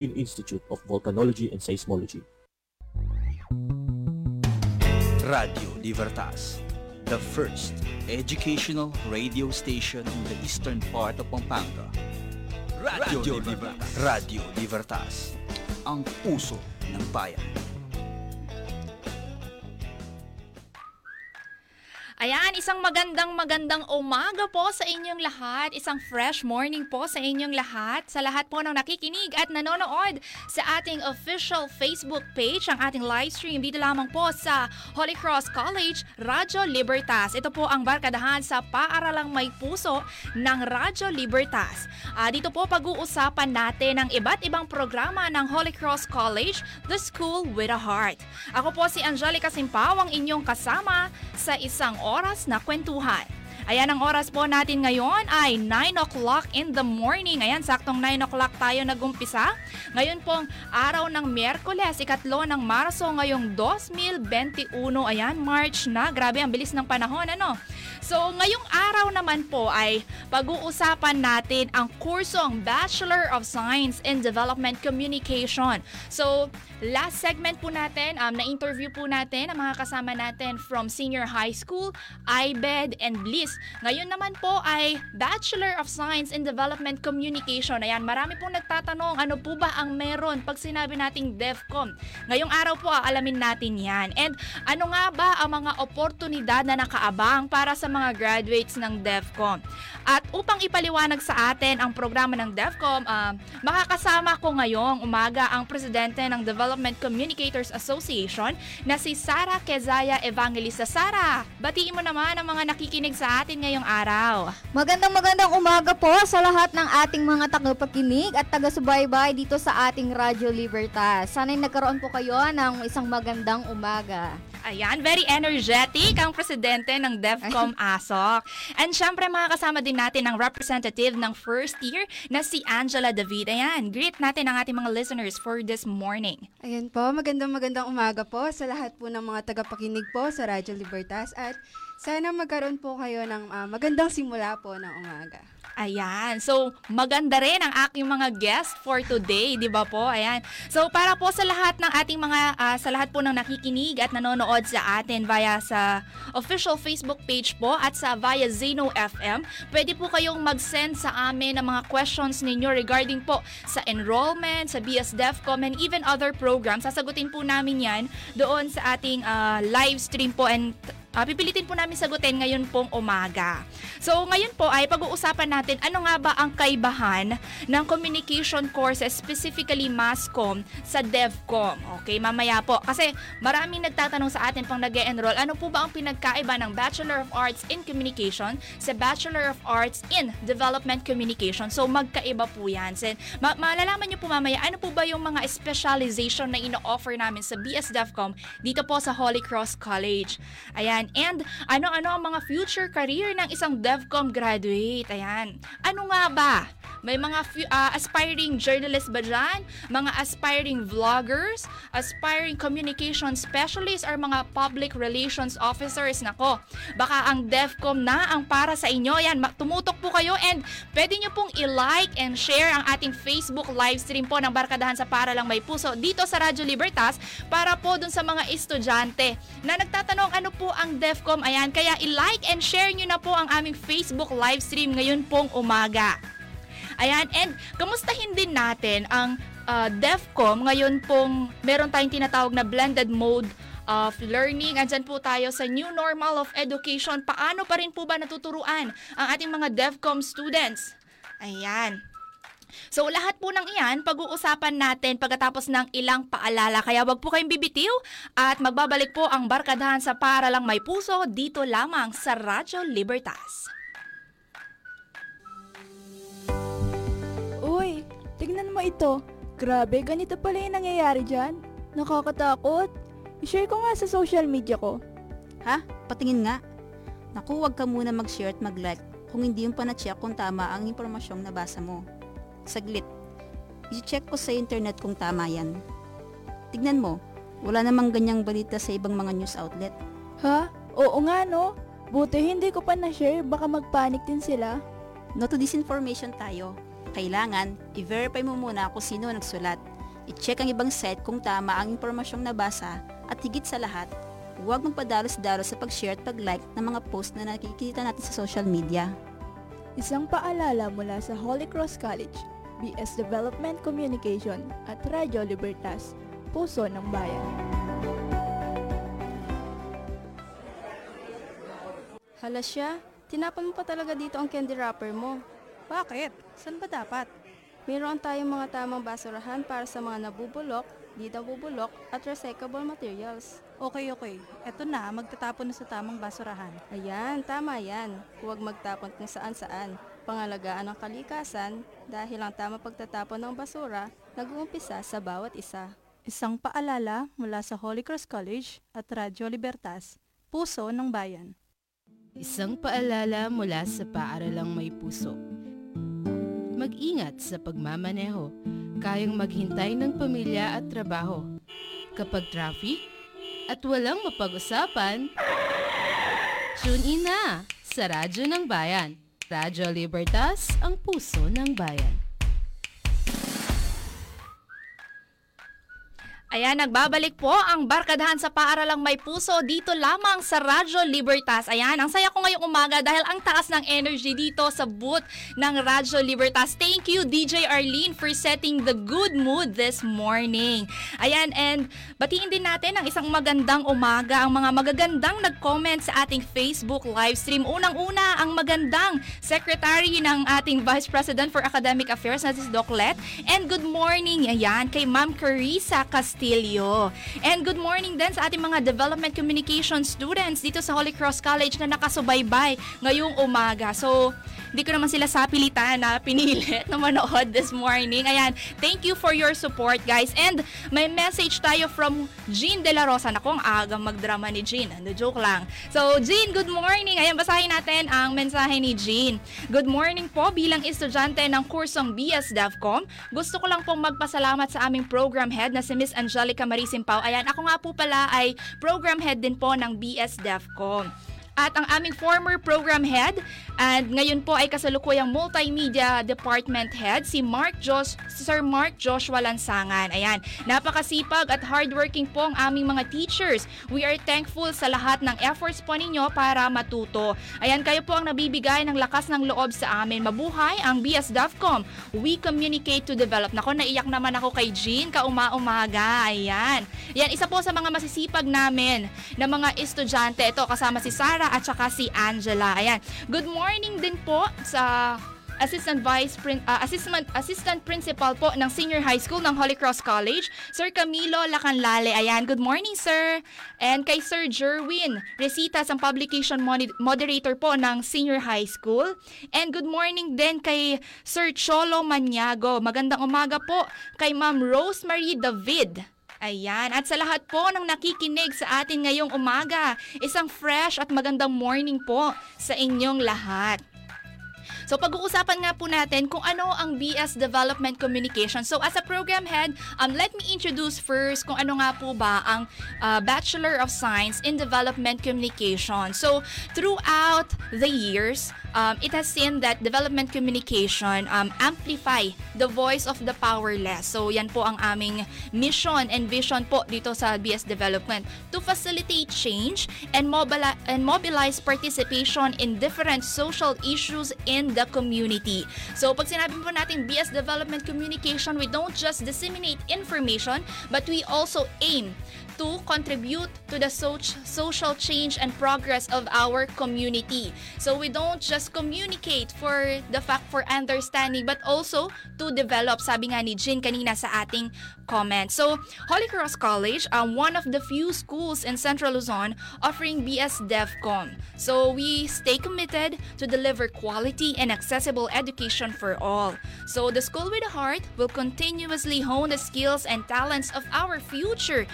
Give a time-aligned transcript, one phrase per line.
[0.00, 2.22] Institute of Volcanology and Seismology.
[5.28, 6.62] Radio Libertas,
[7.04, 7.74] the first
[8.08, 11.90] educational radio station in the eastern part of Pampanga.
[12.80, 13.98] Radio, Libertas.
[14.00, 15.36] Radio Libertas,
[15.84, 16.56] ang puso
[16.88, 17.69] ng bayan.
[22.20, 25.72] Ayan, isang magandang magandang umaga po sa inyong lahat.
[25.72, 28.04] Isang fresh morning po sa inyong lahat.
[28.12, 33.32] Sa lahat po ng nakikinig at nanonood sa ating official Facebook page, ang ating live
[33.32, 37.32] stream dito lamang po sa Holy Cross College, Radyo Libertas.
[37.32, 40.04] Ito po ang barkadahan sa Paaralang May Puso
[40.36, 41.88] ng Radyo Libertas.
[42.12, 47.48] Ah, dito po pag-uusapan natin ang iba't ibang programa ng Holy Cross College, The School
[47.56, 48.20] with a Heart.
[48.52, 53.22] Ako po si Angelica Simpaw, ang inyong kasama sa isang oras na kwentuhan.
[53.70, 57.38] Ayan, ang oras po natin ngayon ay 9 o'clock in the morning.
[57.38, 59.54] Ayan, saktong 9 o'clock tayo nagumpisa.
[59.94, 64.74] Ngayon pong araw ng Miyerkules, ikatlo ng Marso, ngayong 2021.
[65.06, 66.10] Ayan, March na.
[66.10, 67.54] Grabe, ang bilis ng panahon, ano?
[68.02, 70.02] So, ngayong araw naman po ay
[70.34, 75.78] pag-uusapan natin ang kursong Bachelor of Science in Development Communication.
[76.10, 81.28] So, last segment po natin, um, na-interview po natin ang mga kasama natin from senior
[81.28, 81.92] high school,
[82.24, 83.52] IBED, and Bliss.
[83.84, 87.84] Ngayon naman po ay Bachelor of Science in Development Communication.
[87.84, 91.92] Ayan, marami pong nagtatanong, ano po ba ang meron pag sinabi nating DEFCOM?
[92.32, 94.08] Ngayong araw po, alamin natin yan.
[94.16, 94.32] And
[94.64, 99.60] ano nga ba ang mga oportunidad na nakaabang para sa mga graduates ng DEFCOM?
[100.08, 105.68] At upang ipaliwanag sa atin ang programa ng DEFCOM, uh, makakasama ko ngayong umaga ang
[105.68, 106.69] presidente ng Development
[107.00, 108.54] Communicators Association
[108.86, 110.86] na si Sara Kezaya Evangelista.
[110.86, 114.54] Sara, batiin mo naman ang mga nakikinig sa atin ngayong araw.
[114.70, 120.12] Magandang magandang umaga po sa lahat ng ating mga tagapakinig at taga-subaybay dito sa ating
[120.12, 121.32] Radyo Libertas.
[121.32, 124.36] Sana'y nagkaroon po kayo ng isang magandang umaga.
[124.60, 128.44] Ayan, very energetic ang presidente ng DEFCOM ASOC.
[128.76, 133.48] And syempre makakasama din natin ang representative ng first year na si Angela David.
[133.48, 136.52] Ayan, greet natin ang ating mga listeners for this morning.
[136.60, 140.76] Ayan po, magandang magandang umaga po sa lahat po ng mga tagapakinig po sa Radyo
[140.76, 141.56] Libertas at
[141.96, 145.40] sana magkaroon po kayo ng uh, magandang simula po ng umaga.
[145.80, 146.36] Ayan.
[146.44, 150.12] So, maganda rin ang aking mga guest for today, 'di ba po?
[150.12, 150.44] Ayan.
[150.68, 154.12] So, para po sa lahat ng ating mga uh, sa lahat po ng nakikinig at
[154.12, 156.04] nanonood sa atin via sa
[156.36, 159.40] official Facebook page po at sa via Zeno FM,
[159.72, 164.84] pwede po kayong mag-send sa amin ng mga questions ninyo regarding po sa enrollment, sa
[164.84, 166.84] BS DevCom and even other programs.
[166.84, 168.02] Sasagutin po namin 'yan
[168.36, 170.76] doon sa ating uh, live stream po and
[171.10, 173.66] Uh, pipilitin po namin sagutin ngayon pong umaga.
[173.98, 177.34] So ngayon po ay pag-uusapan natin ano nga ba ang kaibahan
[177.66, 181.82] ng communication courses, specifically MASCOM sa DevCom.
[182.00, 182.78] Okay, mamaya po.
[182.86, 183.10] Kasi
[183.42, 187.30] maraming nagtatanong sa atin pang nag enroll ano po ba ang pinagkaiba ng Bachelor of
[187.34, 191.74] Arts in Communication sa Bachelor of Arts in Development Communication.
[191.74, 192.94] So magkaiba po yan.
[192.94, 193.10] So,
[193.42, 197.58] ma- malalaman nyo po mamaya ano po ba yung mga specialization na ino-offer namin sa
[197.58, 198.30] BS DevCom
[198.62, 200.38] dito po sa Holy Cross College.
[200.78, 200.99] Ayan.
[201.14, 205.08] And ano-ano ang mga future career ng isang DevCom graduate.
[205.08, 205.56] Ayan.
[205.86, 206.54] Ano nga ba?
[207.00, 207.40] May mga
[207.72, 209.64] uh, aspiring journalist ba dyan?
[209.88, 211.64] Mga aspiring vloggers?
[211.96, 214.04] Aspiring communication specialists?
[214.04, 216.20] Or mga public relations officers?
[216.20, 216.60] Nako,
[217.00, 219.16] baka ang DevCom na ang para sa inyo.
[219.16, 220.60] Yan, tumutok po kayo and
[220.92, 225.08] pwede nyo pong i-like and share ang ating Facebook live stream po ng Barkadahan sa
[225.08, 227.16] Para Lang May Puso dito sa Radyo Libertas
[227.48, 231.44] para po dun sa mga estudyante na nagtatanong ano po ang DevCom.
[231.44, 235.46] Ayan, kaya i-like and share nyo na po ang aming Facebook live stream ngayon pong
[235.54, 236.18] umaga.
[236.98, 239.38] Ayan, and kamustahin din natin ang
[239.70, 240.66] uh, DEFCOM.
[240.66, 243.46] Ngayon pong meron tayong tinatawag na blended mode
[243.86, 244.76] of learning.
[244.76, 247.22] Andyan po tayo sa new normal of education.
[247.22, 250.98] Paano pa rin po ba natuturuan ang ating mga DEFCOM students?
[251.40, 252.09] Ayan.
[252.88, 256.80] So lahat po ng iyan, pag-uusapan natin pagkatapos ng ilang paalala.
[256.80, 257.92] Kaya wag po kayong bibitiw
[258.38, 263.70] at magbabalik po ang barkadahan sa Para Lang May Puso dito lamang sa Radyo Libertas.
[267.60, 268.02] Uy,
[268.40, 269.20] tignan mo ito.
[269.60, 271.60] Grabe, ganito pala yung nangyayari dyan.
[271.92, 272.88] Nakakatakot.
[273.44, 275.00] I-share ko nga sa social media ko.
[275.68, 275.84] Ha?
[276.08, 276.56] Patingin nga.
[277.36, 279.00] Naku, wag ka muna mag-share at mag-like
[279.30, 282.02] kung hindi yung pa-check kung tama ang impormasyong nabasa mo.
[282.70, 283.02] Saglit.
[283.90, 285.74] I-check ko sa internet kung tama yan.
[286.70, 287.18] Tignan mo,
[287.66, 289.90] wala namang ganyang balita sa ibang mga news outlet.
[290.46, 290.70] Ha?
[290.94, 291.74] Oo nga no.
[292.14, 294.78] Buti hindi ko pa na-share, baka mag-panic din sila.
[295.34, 296.78] No to disinformation tayo.
[297.10, 299.78] Kailangan, i-verify mo muna kung sino nagsulat
[300.30, 304.06] I-check ang ibang site kung tama ang impormasyong nabasa at higit sa lahat,
[304.62, 309.10] huwag magpadalos-dalos sa pag-share at pag-like ng mga post na nakikita natin sa social media.
[309.98, 312.38] Isang paalala mula sa Holy Cross College,
[312.80, 316.16] BS Development Communication at Radyo Libertas,
[316.50, 317.48] Puso ng Bayan.
[322.40, 322.96] Hala siya,
[323.28, 325.44] tinapon mo pa talaga dito ang candy wrapper mo.
[325.92, 326.32] Bakit?
[326.56, 327.28] San ba dapat?
[327.84, 330.88] Mayroon tayong mga tamang basurahan para sa mga nabubulok,
[331.20, 333.60] di nabubulok, at recyclable materials.
[333.80, 334.36] Okay, okay.
[334.64, 336.72] Eto na, magtatapon na sa tamang basurahan.
[336.92, 338.20] Ayan, tama yan.
[338.44, 339.96] Huwag magtapon kung saan-saan.
[340.30, 344.06] Pangalagaan ang kalikasan dahil ang tamang pagtatapon ng basura
[344.38, 345.90] nag-uumpisa sa bawat isa.
[346.22, 351.58] Isang paalala mula sa Holy Cross College at Radyo Libertas, Puso ng Bayan.
[352.38, 355.34] Isang paalala mula sa paaralang may puso.
[356.78, 358.54] Mag-ingat sa pagmamaneho.
[359.02, 361.42] Kayang maghintay ng pamilya at trabaho.
[362.14, 363.02] Kapag traffic
[363.66, 365.26] at walang mapag-usapan,
[366.86, 369.19] tune in na sa Radyo ng Bayan.
[369.50, 372.19] Radyo Libertas, ang puso ng bayan.
[376.50, 381.70] Ayan, nagbabalik po ang Barkadahan sa Paaralang May Puso dito lamang sa Radyo Libertas.
[381.70, 385.22] Ayan, ang saya ko ngayong umaga dahil ang taas ng energy dito sa booth
[385.54, 386.74] ng Radyo Libertas.
[386.74, 390.90] Thank you, DJ Arlene, for setting the good mood this morning.
[391.22, 391.86] Ayan, and
[392.18, 397.38] batiin din natin ang isang magandang umaga, ang mga magagandang nag-comment sa ating Facebook live
[397.38, 397.62] stream.
[397.62, 403.14] Unang-una, ang magandang secretary ng ating Vice President for Academic Affairs na si Doc Let.
[403.46, 406.39] And good morning, ayan, kay Ma'am Carissa Castillo.
[407.44, 411.76] And good morning din sa ating mga Development Communication students dito sa Holy Cross College
[411.76, 413.92] na nakasubaybay ngayong umaga.
[413.92, 414.32] So,
[414.72, 418.24] hindi ko naman sila sapilitan na pinilit na manood this morning.
[418.24, 420.32] Ayan, thank you for your support guys.
[420.38, 423.28] And may message tayo from Jean De La Rosa.
[423.28, 424.88] Naku, ang agang magdrama ni Jean.
[424.96, 425.66] Ano, joke lang.
[425.92, 427.20] So, Jean, good morning.
[427.20, 429.42] Ayan, basahin natin ang mensahe ni Jean.
[429.68, 433.04] Good morning po bilang estudyante ng kursong BS DevCom.
[433.34, 436.29] Gusto ko lang pong magpasalamat sa aming program head na si Miss Angelica
[436.66, 437.18] Marisimpao.
[437.20, 441.29] Ayan, ako nga po pala ay program head din po ng BS DevCom
[441.60, 443.36] at ang aming former program head
[443.76, 450.08] and ngayon po ay kasalukuyang multimedia department head si Mark Jos Sir Mark Joshua Lansangan.
[450.16, 453.68] Ayan, napakasipag at hardworking po ang aming mga teachers.
[453.92, 457.36] We are thankful sa lahat ng efforts po ninyo para matuto.
[457.60, 460.24] Ayan, kayo po ang nabibigay ng lakas ng loob sa amin.
[460.24, 461.84] Mabuhay ang BS DevCom.
[462.16, 463.52] We communicate to develop.
[463.52, 466.32] Nako, naiyak naman ako kay Jean kauma-umaga.
[466.32, 466.88] Ayan.
[467.12, 470.40] Yan, isa po sa mga masisipag namin na mga estudyante.
[470.40, 472.78] Ito, kasama si Sarah at saka si Angela.
[472.78, 473.02] Ayan.
[473.26, 475.18] Good morning din po sa
[475.60, 480.00] Assistant Vice Prin- uh, Assistant Assistant Principal po ng Senior High School ng Holy Cross
[480.00, 482.16] College, Sir Camilo Lacanlale.
[482.16, 483.44] Ayan, good morning sir.
[483.76, 489.20] And kay Sir Jerwin Resitas, ang publication mod- moderator po ng Senior High School.
[489.52, 490.96] And good morning din kay
[491.28, 492.80] Sir Cholo Maniago.
[492.80, 493.84] Magandang umaga po
[494.16, 496.08] kay Ma'am Rosemary David.
[496.40, 496.88] Ayan.
[496.96, 499.92] At sa lahat po ng nakikinig sa atin ngayong umaga,
[500.24, 503.84] isang fresh at magandang morning po sa inyong lahat.
[504.90, 508.66] So pag-uusapan nga po natin kung ano ang BS Development Communication.
[508.66, 512.42] So as a program head, um, let me introduce first kung ano nga po ba
[512.42, 512.66] ang
[512.98, 516.10] uh, Bachelor of Science in Development Communication.
[516.10, 516.42] So
[516.74, 523.18] throughout the years, um, it has seen that development communication um, amplify the voice of
[523.24, 524.06] the powerless.
[524.06, 529.30] So yan po ang aming mission and vision po dito sa BS Development to facilitate
[529.30, 535.68] change and, mobili- and mobilize participation in different social issues in the community.
[535.92, 541.20] So pag sinabi po natin BS Development Communication, we don't just disseminate information, but we
[541.28, 542.16] also aim
[542.60, 547.56] to contribute to the so- social change and progress of our community.
[547.80, 553.32] So we don't just communicate for the fact for understanding but also to develop, sabi
[553.32, 554.68] nga ni Jin kanina sa ating
[555.08, 555.50] comment.
[555.50, 560.60] So Holy Cross College, um, one of the few schools in Central Luzon offering BS
[560.68, 561.40] DevCom.
[561.56, 566.54] So we stay committed to deliver quality and accessible education for all.
[566.86, 571.18] So the School with a Heart will continuously hone the skills and talents of our
[571.18, 571.88] future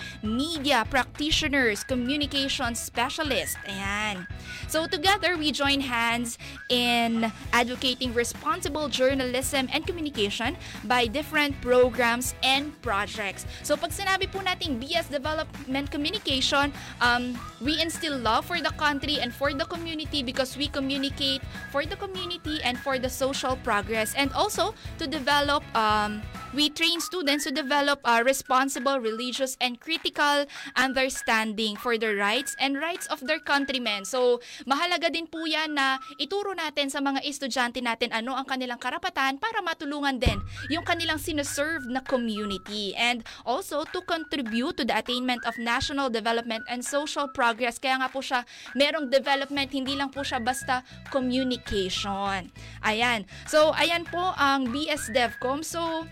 [0.57, 3.61] media practitioners, communication specialists.
[3.69, 4.25] Ayan.
[4.73, 6.41] So together, we join hands
[6.73, 10.57] in advocating responsible journalism and communication
[10.89, 13.45] by different programs and projects.
[13.69, 16.73] So pag sinabi po natin BS Development Communication,
[17.05, 21.85] um, we instill love for the country and for the community because we communicate for
[21.85, 26.25] the community and for the social progress and also to develop um,
[26.57, 32.81] we train students to develop a responsible, religious, and critical understanding for the rights and
[32.81, 34.09] rights of their countrymen.
[34.09, 38.81] So, mahalaga din po yan na ituro natin sa mga estudyante natin ano ang kanilang
[38.81, 40.41] karapatan para matulungan din
[40.73, 46.65] yung kanilang sineserve na community and also to contribute to the attainment of national development
[46.73, 47.77] and social progress.
[47.77, 50.81] Kaya nga po siya, merong development, hindi lang po siya basta
[51.13, 52.49] communication.
[52.81, 53.29] Ayan.
[53.45, 55.61] So, ayan po ang BS DevCom.
[55.61, 56.09] So,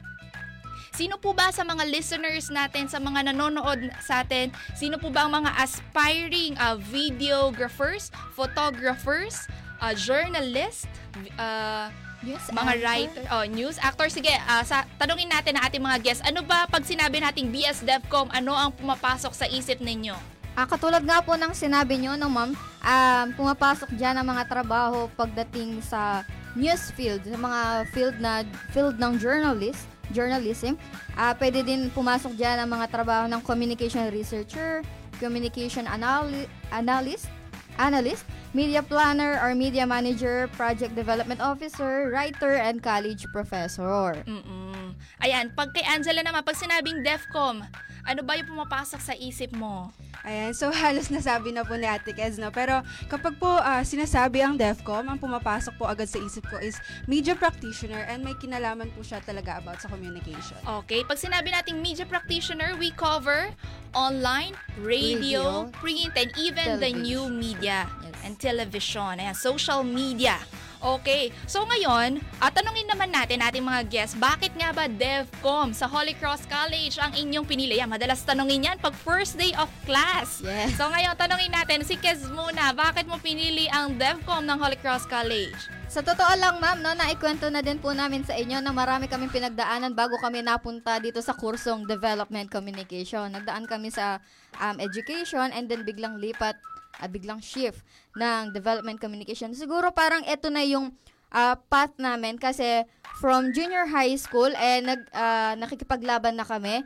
[0.94, 5.26] Sino po ba sa mga listeners natin, sa mga nanonood sa atin, sino po ba
[5.26, 9.50] ang mga aspiring uh, videographers, photographers,
[9.82, 10.86] uh, journalist,
[11.34, 11.90] uh,
[12.24, 14.08] Yes, mga writer, oh, news actor.
[14.08, 16.24] Sige, uh, sa, tanungin natin ang ating mga guests.
[16.24, 20.16] Ano ba pag sinabi nating BS DevCom, ano ang pumapasok sa isip ninyo?
[20.56, 25.04] Ah, katulad nga po ng sinabi nyo, no, ma'am, um, pumapasok dyan ang mga trabaho
[25.20, 26.24] pagdating sa
[26.56, 27.60] news field, sa mga
[27.92, 28.40] field na
[28.72, 30.76] field ng journalist, journalism.
[31.14, 34.84] Ah, pwede din pumasok dyan ang mga trabaho ng communication researcher,
[35.22, 37.30] communication anali- analyst,
[37.78, 44.14] analyst, media planner or media manager, project development officer, writer, and college professor.
[44.24, 44.94] Mm-mm.
[45.20, 47.66] Ayan, pag kay Angela naman, pag sinabing DEFCOM,
[48.04, 49.90] ano ba yung pumapasok sa isip mo?
[50.22, 52.48] Ayan, so halos nasabi na po ni Ate Kez, no?
[52.48, 52.80] Pero
[53.10, 57.34] kapag po ah, sinasabi ang DEFCOM, ang pumapasok po agad sa isip ko is media
[57.34, 60.56] practitioner and may kinalaman po siya talaga about sa communication.
[60.84, 63.50] Okay, pag sinabi nating media practitioner, we cover
[63.92, 67.02] online, radio, Radio, print, and even the television.
[67.02, 68.16] new media Yes.
[68.22, 69.16] and television.
[69.16, 70.36] Ayan, social media.
[70.84, 75.88] Okay, so ngayon, at tanungin naman natin ating mga guests, bakit nga ba DevCom sa
[75.88, 77.80] Holy Cross College ang inyong pinili?
[77.80, 80.44] Yan, madalas tanungin yan pag first day of class.
[80.44, 80.76] Yes.
[80.76, 85.08] So ngayon, tanungin natin, si Kez muna, bakit mo pinili ang DevCom ng Holy Cross
[85.08, 85.56] College?
[85.88, 89.32] Sa totoo lang, ma'am, no, naikwento na din po namin sa inyo na marami kaming
[89.32, 93.32] pinagdaanan bago kami napunta dito sa kursong Development Communication.
[93.32, 94.20] Nagdaan kami sa
[94.60, 96.60] um, education and then biglang lipat,
[97.04, 97.84] ah, biglang shift
[98.16, 99.52] ng Development Communication.
[99.52, 100.96] Siguro parang ito na yung
[101.28, 102.88] ah, path namin kasi
[103.20, 106.80] from junior high school eh nag ah, nakikipaglaban na kami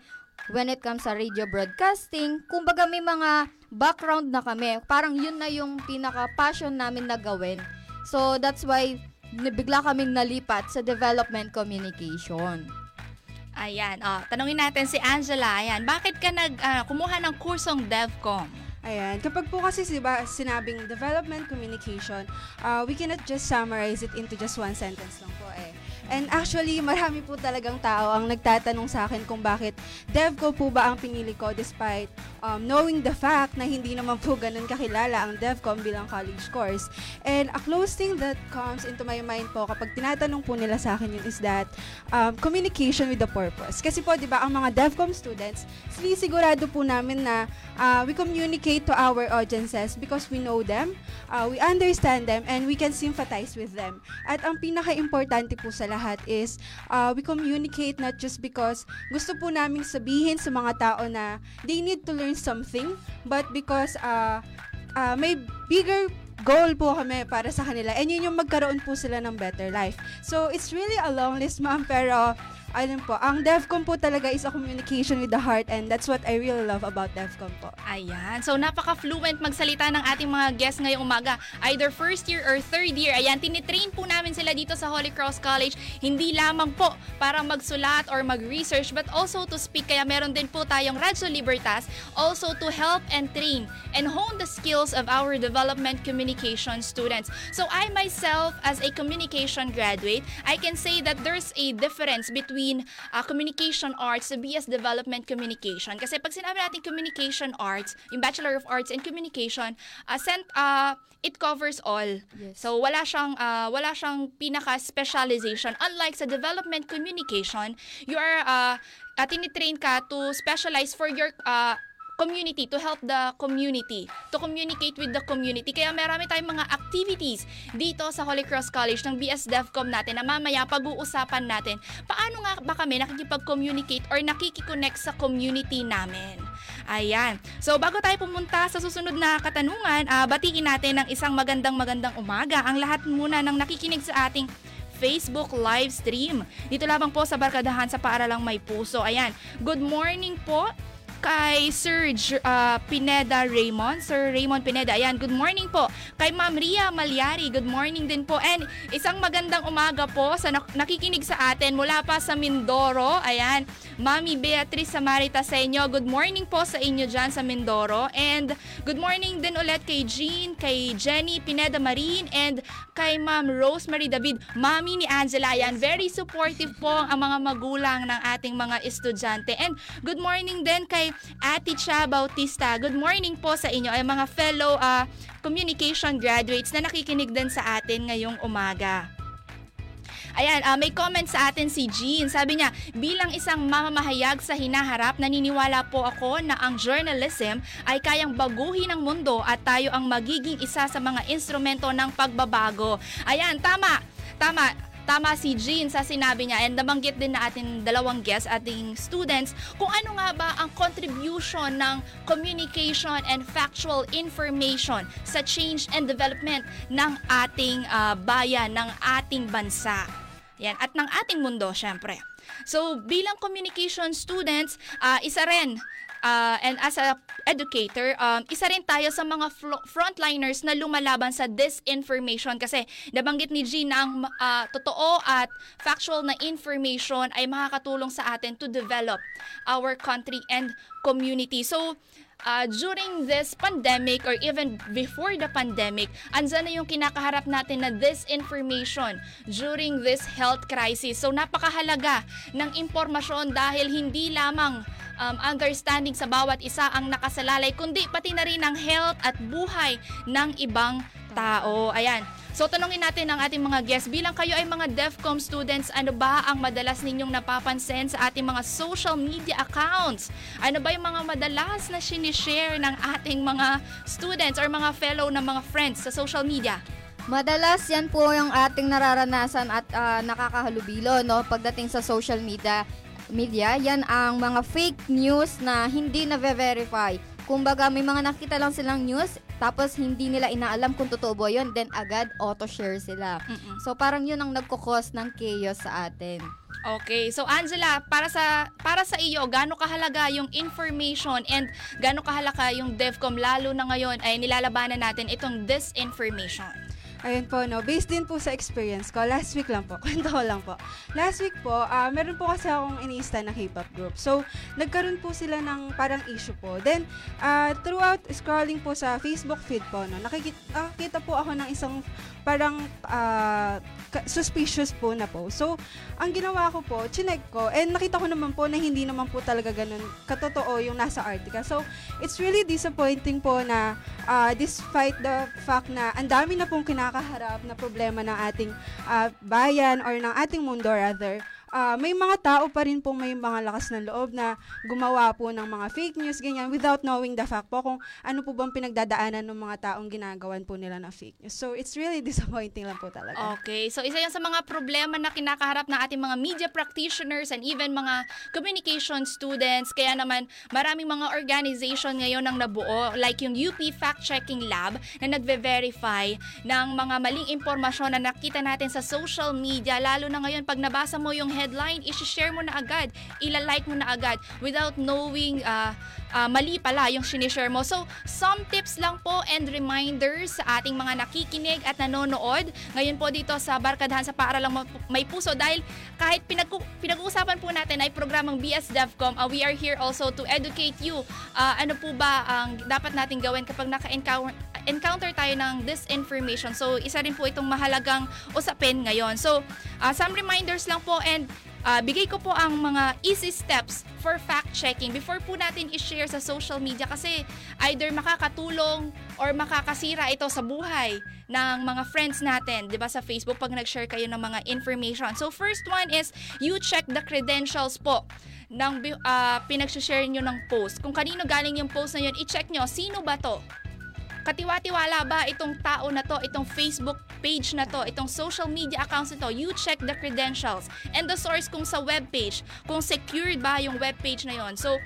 [0.50, 2.42] when it comes sa radio broadcasting.
[2.50, 4.80] Kumbaga may mga background na kami.
[4.88, 7.60] Parang yun na yung pinaka passion namin na gawin.
[8.08, 8.96] So that's why
[9.36, 12.64] bigla kaming nalipat sa development communication.
[13.58, 15.58] Ayan, oh, tanungin natin si Angela.
[15.58, 18.46] Ayan, bakit ka nag ah, kumuha ng kursong DevCom?
[18.88, 22.24] Ayan, kapag po kasi diba, sinabing development communication,
[22.64, 25.76] uh, we cannot just summarize it into just one sentence lang po eh.
[26.08, 29.76] And actually, marami po talagang tao ang nagtatanong sa akin kung bakit
[30.08, 32.08] DevCo po ba ang pinili ko despite
[32.40, 36.88] um, knowing the fact na hindi naman po ganun kakilala ang DevCom bilang college course.
[37.28, 40.96] And a close thing that comes into my mind po kapag tinatanong po nila sa
[40.96, 41.68] akin yun is that
[42.08, 43.84] um, communication with the purpose.
[43.84, 47.44] Kasi po, di ba, ang mga DevCom students, sinisigurado po namin na
[47.78, 50.98] uh, we communicate to our audiences because we know them,
[51.30, 54.02] uh, we understand them, and we can sympathize with them.
[54.26, 56.58] At ang pinaka-importante po sa lahat is
[56.90, 61.80] uh, we communicate not just because gusto po naming sabihin sa mga tao na they
[61.80, 64.42] need to learn something, but because uh,
[64.98, 65.38] uh, may
[65.70, 66.10] bigger
[66.46, 67.90] goal po kami para sa kanila.
[67.94, 69.98] And yun yung magkaroon po sila ng better life.
[70.22, 72.38] So, it's really a long list, ma'am, pero
[72.76, 76.20] ayun po, ang DevCom po talaga is a communication with the heart and that's what
[76.28, 77.72] I really love about DevCom po.
[77.88, 78.44] Ayan.
[78.44, 81.40] So, napaka-fluent magsalita ng ating mga guests ngayong umaga.
[81.64, 83.16] Either first year or third year.
[83.16, 85.74] Ayan, tinitrain po namin sila dito sa Holy Cross College.
[86.04, 89.88] Hindi lamang po para magsulat or mag-research but also to speak.
[89.88, 93.64] Kaya meron din po tayong Radyo Libertas also to help and train
[93.96, 97.32] and hone the skills of our development communication students.
[97.56, 102.58] So, I myself, as a communication graduate, I can say that there's a difference between
[103.12, 105.96] uh, communication arts sa BS Development Communication.
[105.96, 109.76] Kasi pag sinabi natin communication arts, yung Bachelor of Arts in Communication,
[110.08, 112.22] uh, sent, uh, it covers all.
[112.38, 112.54] Yes.
[112.54, 117.74] So wala siyang uh, wala siyang pinaka specialization unlike sa development communication,
[118.06, 118.74] you are uh,
[119.18, 121.74] uh, tinitrain ka to specialize for your uh,
[122.18, 125.70] community, to help the community, to communicate with the community.
[125.70, 130.26] Kaya marami tayong mga activities dito sa Holy Cross College ng BS DevCom natin na
[130.26, 131.78] mamaya pag-uusapan natin
[132.10, 136.42] paano nga ba kami nakikipag-communicate or nakikiconnect sa community namin.
[136.90, 137.38] Ayan.
[137.62, 142.18] So bago tayo pumunta sa susunod na katanungan, ah, batiin natin ng isang magandang magandang
[142.18, 144.50] umaga ang lahat muna ng nakikinig sa ating
[144.98, 146.42] Facebook live stream.
[146.66, 149.06] Dito lamang po sa Barkadahan sa Paaralang May Puso.
[149.06, 149.30] Ayan.
[149.62, 150.66] Good morning po
[151.18, 152.14] kay Sir
[152.46, 154.02] ah, Pineda Raymond.
[154.02, 155.90] Sir Raymond Pineda, ayan, good morning po.
[156.14, 158.38] Kay Ma'am Ria Malyari, good morning din po.
[158.38, 163.18] And isang magandang umaga po sa nak- nakikinig sa atin mula pa sa Mindoro.
[163.26, 163.66] Ayan,
[163.98, 165.90] Mami Beatrice Samarita sa inyo.
[165.90, 168.06] Good morning po sa inyo dyan sa Mindoro.
[168.14, 168.54] And
[168.86, 172.62] good morning din ulit kay Jean, kay Jenny Pineda Marin, and
[172.94, 174.38] kay Ma'am Rosemary David.
[174.54, 179.58] Mami ni Angela, ayan, very supportive po ang mga magulang ng ating mga estudyante.
[179.58, 179.74] And
[180.06, 181.07] good morning din kay
[181.42, 182.76] Ate Cha Bautista.
[182.76, 185.04] Good morning po sa inyo ay mga fellow ah,
[185.44, 189.08] communication graduates na nakikinig din sa atin ngayong umaga.
[190.38, 192.30] Ayan, ah, may comment sa atin si Jean.
[192.30, 198.38] Sabi niya, bilang isang mamamahayag sa hinaharap, naniniwala po ako na ang journalism ay kayang
[198.38, 203.02] baguhin ang mundo at tayo ang magiging isa sa mga instrumento ng pagbabago.
[203.26, 203.98] Ayan, tama.
[204.38, 204.87] Tama.
[205.08, 209.56] Tama si Jean sa sinabi niya and nabanggit din na ating dalawang guests, ating students,
[209.80, 216.60] kung ano nga ba ang contribution ng communication and factual information sa change and development
[216.92, 220.04] ng ating ah, bayan, ng ating bansa.
[220.60, 222.20] Yan, at ng ating mundo, syempre.
[222.68, 225.80] So, bilang communication students, ah, isa rin,
[226.22, 227.16] ah, and as a
[227.48, 232.84] educator, um, isa rin tayo sa mga flo- frontliners na lumalaban sa disinformation kasi
[233.14, 235.48] nabanggit ni Jean na ang ah, totoo at
[235.80, 239.18] factual na information ay makakatulong sa atin to develop
[239.66, 241.64] our country and community.
[241.64, 241.96] So,
[242.46, 247.90] uh, during this pandemic or even before the pandemic, andyan na yung kinakaharap natin na
[247.90, 249.18] disinformation
[249.48, 251.18] during this health crisis.
[251.18, 252.22] So napakahalaga
[252.54, 254.86] ng impormasyon dahil hindi lamang
[255.18, 259.98] um, understanding sa bawat isa ang nakasalalay, kundi pati na rin ang health at buhay
[260.30, 261.02] ng ibang
[261.38, 261.94] tao.
[261.94, 262.26] Ayan.
[262.58, 266.42] So tanungin natin ang ating mga guests, bilang kayo ay mga DEFCOM students, ano ba
[266.42, 270.34] ang madalas ninyong napapansin sa ating mga social media accounts?
[270.58, 273.78] Ano ba yung mga madalas na sinishare ng ating mga
[274.10, 276.82] students or mga fellow na mga friends sa social media?
[277.30, 282.82] Madalas yan po yung ating nararanasan at ah, nakakahalubilo no pagdating sa social media.
[283.30, 287.14] Media, yan ang mga fake news na hindi na verify.
[287.46, 291.74] Kumbaga may mga nakita lang silang news tapos hindi nila inaalam kung totoo ba yun
[291.74, 293.42] then agad auto-share sila.
[293.82, 296.40] So parang yun ang nagkukos ng chaos sa atin.
[296.86, 301.66] Okay, so Angela, para sa para sa iyo, gaano kahalaga yung information and
[301.98, 306.87] gaano kahalaga yung DevCom lalo na ngayon ay nilalabanan natin itong disinformation.
[307.26, 307.82] Ayun po, no.
[307.82, 310.78] Based din po sa experience ko, last week lang po, kwento ko lang po.
[311.18, 314.14] Last week po, ah, meron po kasi akong iniista na K-pop group.
[314.14, 314.46] So,
[314.78, 316.78] nagkaroon po sila ng parang issue po.
[316.78, 317.02] Then,
[317.42, 322.06] ah, throughout scrolling po sa Facebook feed po, no, nakikita, nakakita po ako ng isang
[322.46, 322.80] parang
[324.08, 325.52] ka- suspicious po na po.
[325.52, 325.76] So,
[326.16, 329.44] ang ginawa ko po, chinek ko, and nakita ko naman po na hindi naman po
[329.44, 331.60] talaga ganun katotoo yung nasa article.
[331.60, 331.84] So,
[332.24, 337.64] it's really disappointing po na uh, despite the fact na ang dami na pong kinakaharap
[337.64, 338.70] na problema ng ating
[339.08, 341.40] ah, bayan or ng ating mundo rather,
[341.72, 345.50] ah, may mga tao pa rin pong may mga lakas ng loob na gumawa po
[345.52, 349.44] ng mga fake news, ganyan, without knowing the fact po kung ano po bang pinagdadaanan
[349.44, 351.54] ng mga taong ginagawan po nila ng fake news.
[351.54, 353.58] So, it's really disappointing lang po talaga.
[353.60, 357.64] Okay, so isa yan sa mga problema na kinakaharap ng ating mga media practitioners and
[357.64, 359.92] even mga communication students.
[359.92, 365.26] Kaya naman maraming mga organization ngayon ang nabuo like yung UP Fact Checking Lab na
[365.36, 369.98] nagve-verify ng mga maling impormasyon na nakita natin sa social media.
[369.98, 373.10] Lalo na ngayon pag nabasa mo yung headline, isi-share mo na agad,
[373.42, 375.90] ilalike mo na agad without knowing ah,
[376.30, 377.82] ah, mali pala yung sinishare mo.
[377.82, 382.70] So, some tips lang po and reminders sa ating mga nakikinig at nanonood.
[382.94, 385.82] Ngayon po dito sa Barkadahan sa Paaralang Ma- May Puso dahil
[386.14, 386.70] kahit pinag
[387.02, 391.26] pinag-uusapan po natin ay programang BS DevCom, ah, we are here also to educate you.
[391.58, 394.54] Ah, ano po ba ang dapat natin gawin kapag naka-encounter
[394.88, 396.72] encounter tayo ng disinformation.
[396.72, 399.36] So, isa rin po itong mahalagang usapin ngayon.
[399.36, 399.60] So,
[400.00, 401.46] ah, some reminders lang po and
[401.86, 406.42] Ah, bigay ko po ang mga easy steps for fact-checking before po natin i-share sa
[406.42, 407.46] social media kasi
[407.86, 413.62] either makakatulong or makakasira ito sa buhay ng mga friends natin, 'di ba sa Facebook
[413.62, 415.30] pag nag-share kayo ng mga information.
[415.38, 418.26] So first one is you check the credentials po
[418.68, 420.98] ng ah, pinag-share nyo ng post.
[420.98, 423.62] Kung kanino galing yung post na yun, i-check nyo, sino ba to?
[424.48, 429.28] Katiwa-tiwala ba itong tao na to, itong Facebook page na to, itong social media accounts
[429.28, 433.60] na to, you check the credentials and the source kung sa web page, kung secured
[433.60, 434.72] ba yung web page na yon.
[434.72, 434.96] So,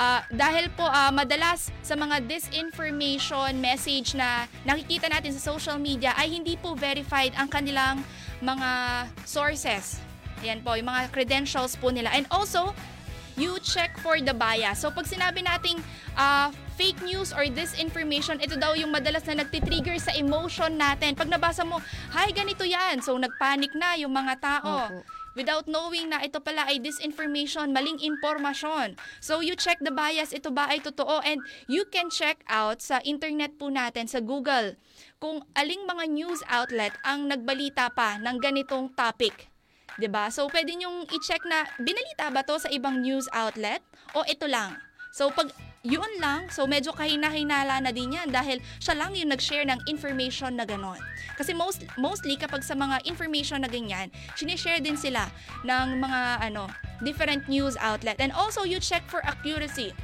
[0.00, 6.16] ah, dahil po ah, madalas sa mga disinformation message na nakikita natin sa social media
[6.16, 8.00] ay hindi po verified ang kanilang
[8.40, 8.70] mga
[9.28, 10.00] sources.
[10.40, 12.16] Ayan po, yung mga credentials po nila.
[12.16, 12.72] And also,
[13.36, 14.82] you check for the bias.
[14.82, 15.80] So pag sinabi nating
[16.16, 21.16] uh, fake news or disinformation, ito daw yung madalas na nagtitrigger sa emotion natin.
[21.16, 21.80] Pag nabasa mo,
[22.12, 23.04] hi, ganito yan.
[23.04, 24.90] So nagpanic na yung mga tao.
[24.90, 25.00] Opo.
[25.36, 28.96] Without knowing na ito pala ay disinformation, maling impormasyon.
[29.20, 31.20] So you check the bias, ito ba ay totoo?
[31.20, 34.80] And you can check out sa internet po natin, sa Google,
[35.20, 39.52] kung aling mga news outlet ang nagbalita pa ng ganitong topic.
[39.96, 40.28] 'Di ba?
[40.28, 43.80] So pwede nyong i-check na binalita ba to sa ibang news outlet
[44.12, 44.76] o ito lang.
[45.16, 45.48] So pag
[45.86, 50.58] yun lang, so medyo kahina-hinala na din yan dahil siya lang yung nag-share ng information
[50.58, 50.98] na ganon.
[51.38, 55.30] Kasi most, mostly kapag sa mga information na ganyan, sinishare din sila
[55.62, 56.66] ng mga ano,
[57.06, 58.18] different news outlet.
[58.18, 59.94] And also you check for accuracy.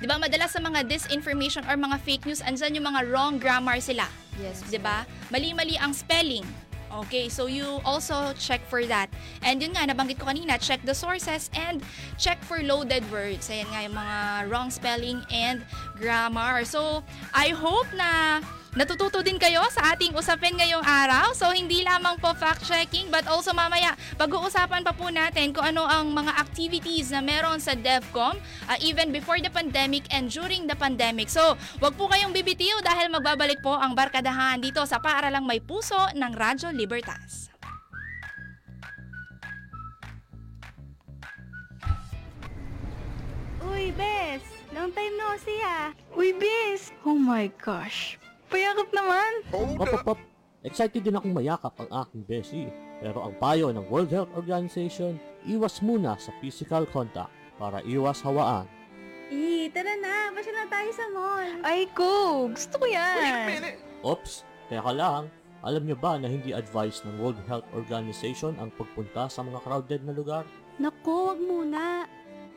[0.00, 3.84] 'Di ba madalas sa mga disinformation or mga fake news, andyan yung mga wrong grammar
[3.84, 4.08] sila.
[4.40, 4.64] Yes.
[4.64, 5.04] 'di ba?
[5.28, 6.69] Mali-mali ang spelling.
[6.90, 9.08] Okay, so you also check for that.
[9.46, 11.86] And yun nga, nabanggit ko kanina, check the sources and
[12.18, 13.46] check for loaded words.
[13.46, 14.18] Ayan nga, yung mga
[14.50, 15.62] wrong spelling and
[15.94, 16.66] grammar.
[16.66, 21.34] So, I hope na natututo din kayo sa ating usapin ngayong araw.
[21.34, 26.14] So, hindi lamang po fact-checking, but also mamaya, pag-uusapan pa po natin kung ano ang
[26.14, 31.26] mga activities na meron sa DevCom, uh, even before the pandemic and during the pandemic.
[31.26, 35.98] So, wag po kayong bibitiw dahil magbabalik po ang barkadahan dito sa Paaralang May Puso
[36.14, 37.50] ng Radyo Libertas.
[43.66, 44.44] Uy, Bes!
[44.70, 45.90] Long time no see ah!
[46.14, 46.94] Uy, Bes!
[47.02, 48.19] Oh my gosh!
[48.50, 49.30] Payakap naman!
[49.48, 50.20] Pop, pop, pop.
[50.60, 52.64] Excited din akong mayakap ang aking beshi.
[53.00, 55.16] Pero ang payo ng World Health Organization,
[55.48, 58.68] iwas muna sa physical contact para iwas hawaan.
[59.30, 60.34] Eh, tara na!
[60.34, 61.48] Pasya na tayo sa mall!
[61.62, 62.44] Ay, ko!
[62.50, 63.78] Gusto ko yan!
[64.02, 65.30] Ops, teka lang.
[65.62, 70.00] Alam niyo ba na hindi advice ng World Health Organization ang pagpunta sa mga crowded
[70.02, 70.44] na lugar?
[70.82, 72.08] Naku, wag muna.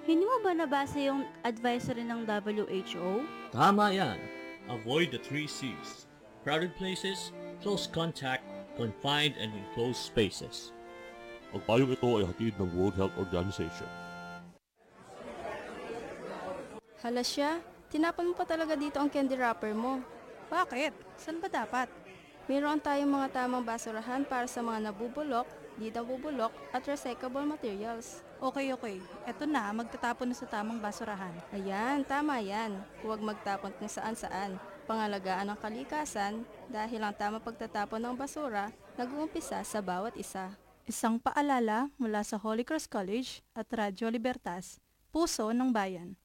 [0.03, 3.23] Hindi mo ba nabasa yung advisory ng WHO?
[3.55, 4.42] Tama yan.
[4.71, 6.07] Avoid the three C's.
[6.47, 8.47] Crowded places, close contact,
[8.79, 10.71] confined and enclosed spaces.
[11.51, 13.87] Ang payong ito ay hatid ng World Health Organization.
[17.03, 17.59] Hala siya,
[17.91, 19.99] tinapon mo pa talaga dito ang candy wrapper mo.
[20.47, 20.95] Bakit?
[21.19, 21.91] Saan ba dapat?
[22.47, 28.21] Mayroon tayong mga tamang basurahan para sa mga nabubulok, di nabubulok, at recyclable materials.
[28.43, 28.97] Okay, okay.
[29.23, 31.31] Eto na, magtatapon na sa tamang basurahan.
[31.55, 32.75] Ayan, tama yan.
[32.99, 34.59] Huwag magtapon kung saan-saan.
[34.83, 38.67] Pangalagaan ng kalikasan dahil ang tamang pagtatapon ng basura
[38.99, 40.53] nag-uumpisa sa bawat isa.
[40.83, 44.83] Isang paalala mula sa Holy Cross College at Radyo Libertas,
[45.15, 46.19] Puso ng Bayan.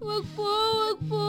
[0.00, 0.48] Wag po,
[0.80, 1.28] wag po.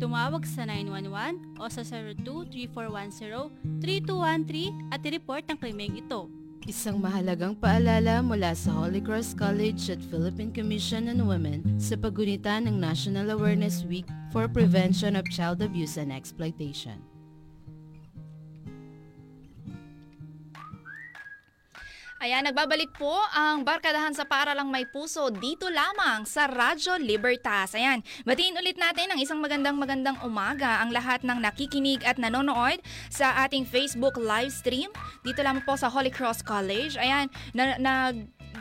[0.00, 1.84] Tumawag sa 911 o sa
[2.64, 6.24] 02-3410-3213 at i-report ang krimeng ito.
[6.64, 12.64] Isang mahalagang paalala mula sa Holy Cross College at Philippine Commission on Women sa paggunita
[12.64, 16.96] ng National Awareness Week for Prevention of Child Abuse and Exploitation.
[22.20, 27.72] Ayan, nagbabalik po ang Barkadahan sa Paralang May Puso dito lamang sa Radyo Libertas.
[27.72, 32.76] Ayan, batiin ulit natin ang isang magandang magandang umaga ang lahat ng nakikinig at nanonood
[33.08, 34.92] sa ating Facebook live stream
[35.24, 37.00] dito lamang po sa Holy Cross College.
[37.00, 38.12] Ayan, na, na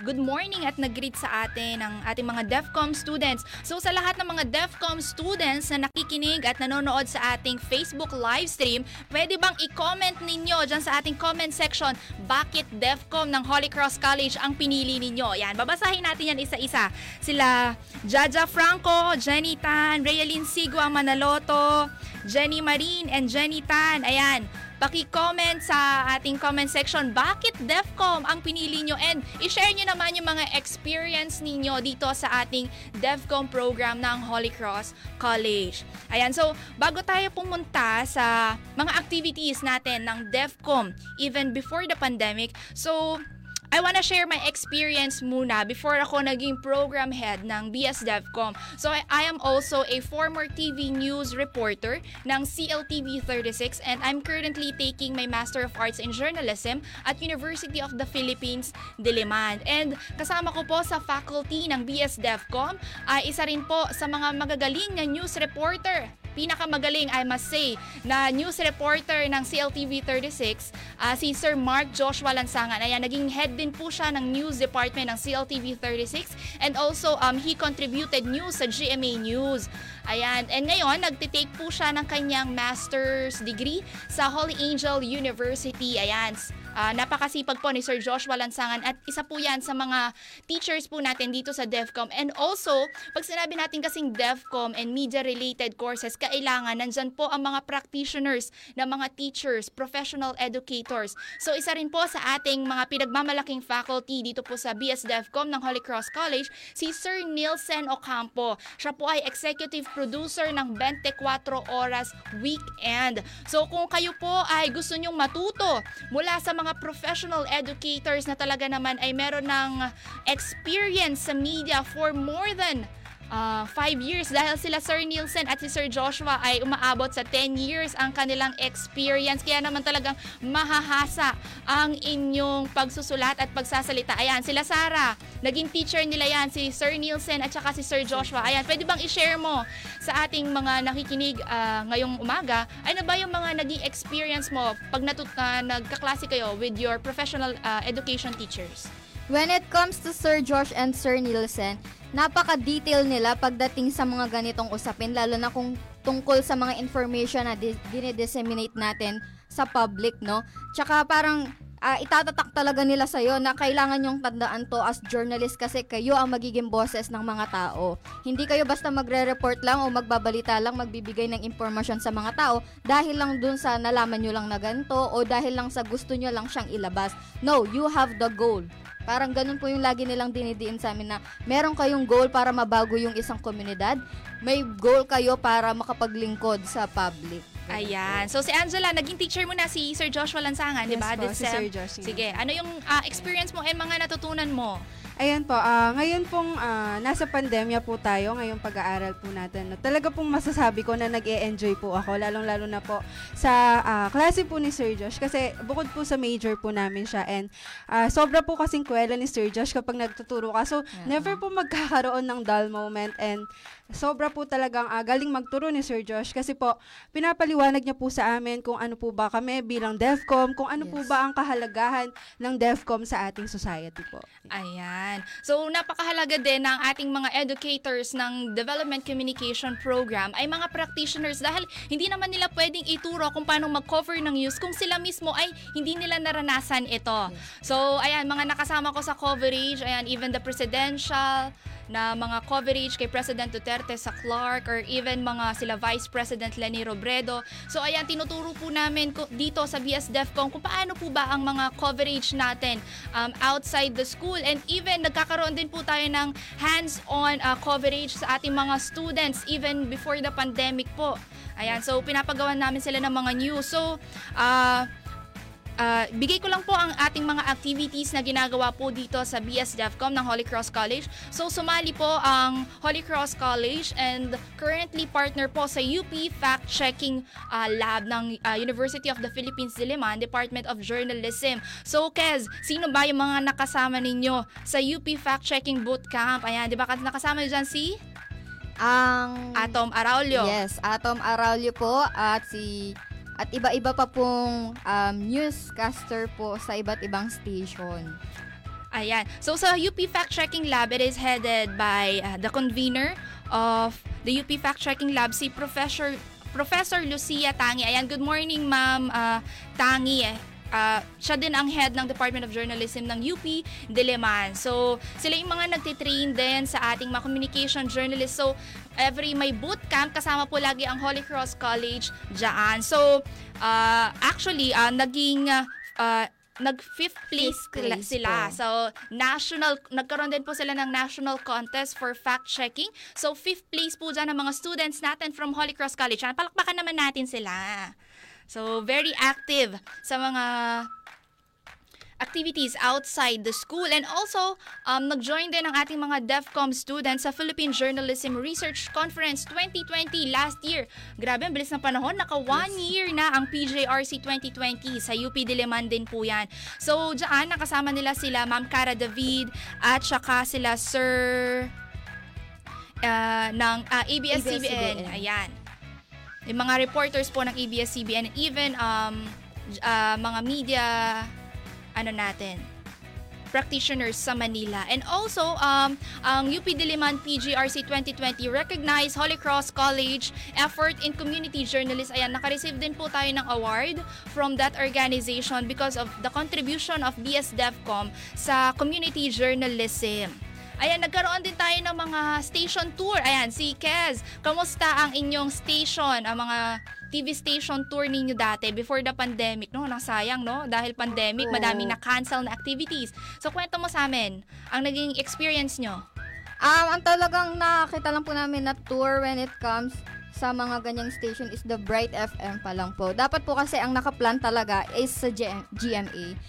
[0.03, 3.43] good morning at nag-greet sa atin ang ating mga DEFCOM students.
[3.67, 8.47] So sa lahat ng mga DEFCOM students na nakikinig at nanonood sa ating Facebook live
[8.47, 11.91] stream, pwede bang i-comment ninyo dyan sa ating comment section
[12.31, 15.35] bakit DEFCOM ng Holy Cross College ang pinili ninyo.
[15.35, 16.87] Yan, babasahin natin yan isa-isa.
[17.19, 17.75] Sila
[18.07, 21.91] Jaja Franco, Jenny Tan, Rayalyn Sigua Manaloto,
[22.23, 24.07] Jenny Marin, and Jenny Tan.
[24.07, 24.47] Ayan,
[24.79, 30.23] Paki-comment sa ating comment section bakit DEFCOM ang pinili nyo and i-share nyo naman yung
[30.23, 32.71] mga experience ninyo dito sa ating
[33.03, 35.83] DEFCOM program ng Holy Cross College.
[36.15, 42.55] Ayan, so bago tayo pumunta sa mga activities natin ng DEFCOM even before the pandemic,
[42.71, 43.19] so
[43.69, 48.57] I wanna share my experience muna before ako naging program head ng BS DevCom.
[48.81, 54.25] So I, I am also a former TV news reporter ng CLTV 36 and I'm
[54.25, 59.61] currently taking my Master of Arts in Journalism at University of the Philippines, Diliman.
[59.69, 62.73] And kasama ko po sa faculty ng BS DevCom
[63.05, 67.75] ay isa rin po sa mga magagaling na news reporter pinakamagaling, I must say,
[68.07, 72.79] na news reporter ng CLTV 36, ah, si Sir Mark Joshua Lansangan.
[72.79, 76.31] Ayan, naging head din po siya ng news department ng CLTV 36
[76.63, 79.67] and also um, he contributed news sa GMA News.
[80.07, 85.99] Ayan, and ngayon, nagtitake po siya ng kanyang master's degree sa Holy Angel University.
[85.99, 86.39] Ayan,
[86.79, 90.15] Ah, napakasipag po ni Sir Joshua Lansangan at isa po yan sa mga
[90.47, 92.07] teachers po natin dito sa DevCom.
[92.15, 92.71] And also,
[93.11, 98.87] pag sinabi natin kasing DevCom and media-related courses, kailangan nandyan po ang mga practitioners na
[98.87, 101.19] mga teachers, professional educators.
[101.43, 105.59] So isa rin po sa ating mga pinagmamalaking faculty dito po sa BS DevCom ng
[105.59, 108.55] Holy Cross College, si Sir Nielsen Ocampo.
[108.79, 111.43] Siya po ay executive producer ng 24
[111.75, 113.19] Oras Weekend.
[113.51, 115.83] So kung kayo po ay gusto nyong matuto
[116.15, 119.89] mula sa mga professional educators na talaga naman ay meron ng
[120.29, 122.85] experience sa media for more than
[123.31, 127.55] uh, five years dahil sila Sir Nielsen at si Sir Joshua ay umaabot sa 10
[127.55, 129.41] years ang kanilang experience.
[129.45, 131.33] Kaya naman talagang mahahasa
[131.65, 134.17] ang inyong pagsusulat at pagsasalita.
[134.17, 138.43] Ayan, sila Sarah, naging teacher nila yan, si Sir Nielsen at saka si Sir Joshua.
[138.43, 139.63] Ayan, pwede bang i-share mo
[140.01, 144.73] sa ating mga nakikinig uh, ngayong umaga, ay na ba yung mga naging experience mo
[144.89, 148.89] pag natut- uh, nagkaklase kayo with your professional uh, education teachers?
[149.29, 151.77] When it comes to Sir Josh and Sir Nielsen,
[152.11, 157.53] napaka-detail nila pagdating sa mga ganitong usapin, lalo na kung tungkol sa mga information na
[157.53, 160.41] di- dinidisseminate natin sa public, no?
[160.73, 165.83] Tsaka parang ah, itatatak talaga nila sa'yo na kailangan yung tandaan to as journalist kasi
[165.83, 167.95] kayo ang magiging boses ng mga tao.
[168.23, 173.15] Hindi kayo basta magre-report lang o magbabalita lang, magbibigay ng impormasyon sa mga tao dahil
[173.15, 176.51] lang dun sa nalaman nyo lang na ganito o dahil lang sa gusto nyo lang
[176.51, 177.15] siyang ilabas.
[177.39, 178.61] No, you have the goal.
[179.09, 181.17] Parang ganun po yung lagi nilang dinidiin sa amin na
[181.49, 183.97] meron kayong goal para mabago yung isang komunidad.
[184.37, 187.41] May goal kayo para makapaglingkod sa public.
[187.73, 188.29] Ayan.
[188.29, 191.17] So si Angela, naging teacher mo na si Sir Joshua Lansangan, di Yes ba?
[191.17, 191.49] po, This si.
[191.49, 192.05] Sir Josh, yun.
[192.05, 194.77] Sige, ano yung ah, experience mo and mga natutunan mo?
[195.19, 199.67] Ayan po, ah, ngayon pong ah, nasa pandemya po tayo, ngayong pag-aaral po natin.
[199.67, 203.03] No, talaga pong masasabi ko na nag enjoy po ako, lalong-lalo na po
[203.35, 205.19] sa ah, klase po ni Sir Josh.
[205.19, 207.51] Kasi bukod po sa major po namin siya and
[207.91, 210.63] ah, sobra po kasing kwela ni Sir Josh kapag nagtuturo ka.
[210.63, 213.43] So, never po magkakaroon ng dull moment and
[213.89, 216.77] sobra po talagang ah, galing magturo ni Sir Josh kasi po
[217.09, 221.01] pinapaliwanag niya po sa amin kung ano po ba kami bilang DevCom, kung ano po
[221.01, 221.07] Yes.
[221.07, 224.19] ba ang kahalagahan ng DevCom sa ating society po.
[224.51, 225.23] Ayan.
[225.41, 231.63] So, napakahalaga din ng ating mga educators ng Development Communication Program ay mga practitioners dahil
[231.87, 235.95] hindi naman nila pwedeng ituro kung paano mag-cover ng news kung sila mismo ay hindi
[235.95, 237.31] nila naranasan ito.
[237.63, 241.49] So, ayan, mga nakasama ko sa coverage, ayan, even the presidential,
[241.89, 246.85] na mga coverage kay President Duterte sa Clark or even mga sila Vice President Leni
[246.85, 247.41] Robredo.
[247.65, 251.73] So ayan, tinuturo po namin dito sa BS DEFCON kung paano po ba ang mga
[251.75, 252.77] coverage natin
[253.17, 256.29] um, outside the school and even nagkakaroon din po tayo ng
[256.61, 261.17] hands-on uh, coverage sa ating mga students even before the pandemic po.
[261.59, 263.67] Ayan, so pinapagawan namin sila ng mga news.
[263.67, 263.99] So,
[264.37, 264.87] uh,
[265.79, 269.79] Ah, bigay ko lang po ang ating mga activities na ginagawa po dito sa BS
[269.79, 271.07] DevCom ng Holy Cross College.
[271.31, 277.23] So sumali po ang Holy Cross College and currently partner po sa UP Fact Checking
[277.47, 281.63] ah, Lab ng ah, University of the Philippines Diliman, Department of Journalism.
[281.87, 286.43] So Kez, sino ba yung mga nakasama ninyo sa UP Fact Checking Bootcamp?
[286.43, 287.95] Ayan, di ba nakasama nyo dyan si
[288.75, 290.43] Ang Atom Araulio?
[290.43, 292.91] Yes, Atom Araulio po at si
[293.39, 298.11] at iba-iba pa pong um, newscaster po sa iba't ibang station.
[298.91, 299.23] Ayan.
[299.39, 303.15] So sa UP Fact Checking Lab, it is headed by uh, the convener
[303.47, 303.95] of
[304.27, 306.19] the UP Fact Checking Lab, si Professor
[306.51, 307.85] Professor Lucia Tangi.
[307.85, 309.39] Ayan, good morning Ma'am uh,
[309.79, 310.27] Tangi.
[310.69, 313.45] Uh, siya din ang head ng Department of Journalism ng UP
[313.89, 314.53] Diliman.
[314.53, 318.37] So, sila yung mga nagtitrain din sa ating mga communication journalists.
[318.37, 318.53] So,
[318.95, 322.81] every may bootcamp, kasama po lagi ang Holy Cross College dyan.
[322.81, 323.25] So,
[323.57, 325.65] uh, actually, uh, naging uh,
[325.97, 326.25] uh,
[326.59, 328.31] nag fifth place, Fifth sila- place sila.
[328.51, 328.59] po.
[328.59, 328.67] So,
[329.15, 332.91] national, nagkaroon din po sila ng national contest for fact-checking.
[333.15, 336.19] So, fifth place po dyan ng mga students natin from Holy Cross College.
[336.19, 337.51] Palakpakan naman natin sila.
[338.49, 340.43] So, very active sa mga
[342.19, 343.85] activities outside the school.
[343.85, 344.57] And also,
[344.89, 350.59] um, nag-join din ang ating mga DEFCOM students sa Philippine Journalism Research Conference 2020 last
[350.65, 350.89] year.
[351.15, 352.17] Grabe, ang bilis ng panahon.
[352.17, 356.49] Naka one year na ang PJRC 2020 sa UP Diliman din po yan.
[356.81, 361.13] So, dyan, nakasama nila sila Ma'am Cara David at saka sila Sir
[362.99, 364.57] uh, ng uh, ABS-CBN.
[364.57, 364.97] ABS-CBN.
[365.15, 365.58] Ayan.
[366.49, 369.21] Yung mga reporters po ng ABS-CBN even um,
[369.85, 370.85] uh, mga media
[371.93, 372.57] ano natin
[373.49, 374.85] practitioners sa Manila.
[374.87, 381.65] And also, um, ang UP Diliman PGRC 2020 recognized Holy Cross College effort in community
[381.65, 382.13] journalism.
[382.15, 383.97] Ayan, naka-receive din po tayo ng award
[384.31, 390.29] from that organization because of the contribution of BS DevCom sa community journalism.
[390.79, 393.19] Ayan, nagkaroon din tayo ng mga station tour.
[393.19, 396.79] Ayan, si Kez, kamusta ang inyong station, ang mga
[397.11, 399.83] TV station tour ninyo dati before the pandemic, no?
[399.83, 400.63] Nasayang, no?
[400.71, 403.11] Dahil pandemic, madaming na-cancel na activities.
[403.43, 404.39] So, kwento mo sa amin,
[404.71, 405.99] ang naging experience nyo.
[406.63, 409.91] Um, ang talagang nakakita lang po namin na tour when it comes
[410.31, 413.11] sa mga ganyang station is the Bright FM pa lang po.
[413.11, 416.39] Dapat po kasi ang nakaplan talaga is sa GM- GMA.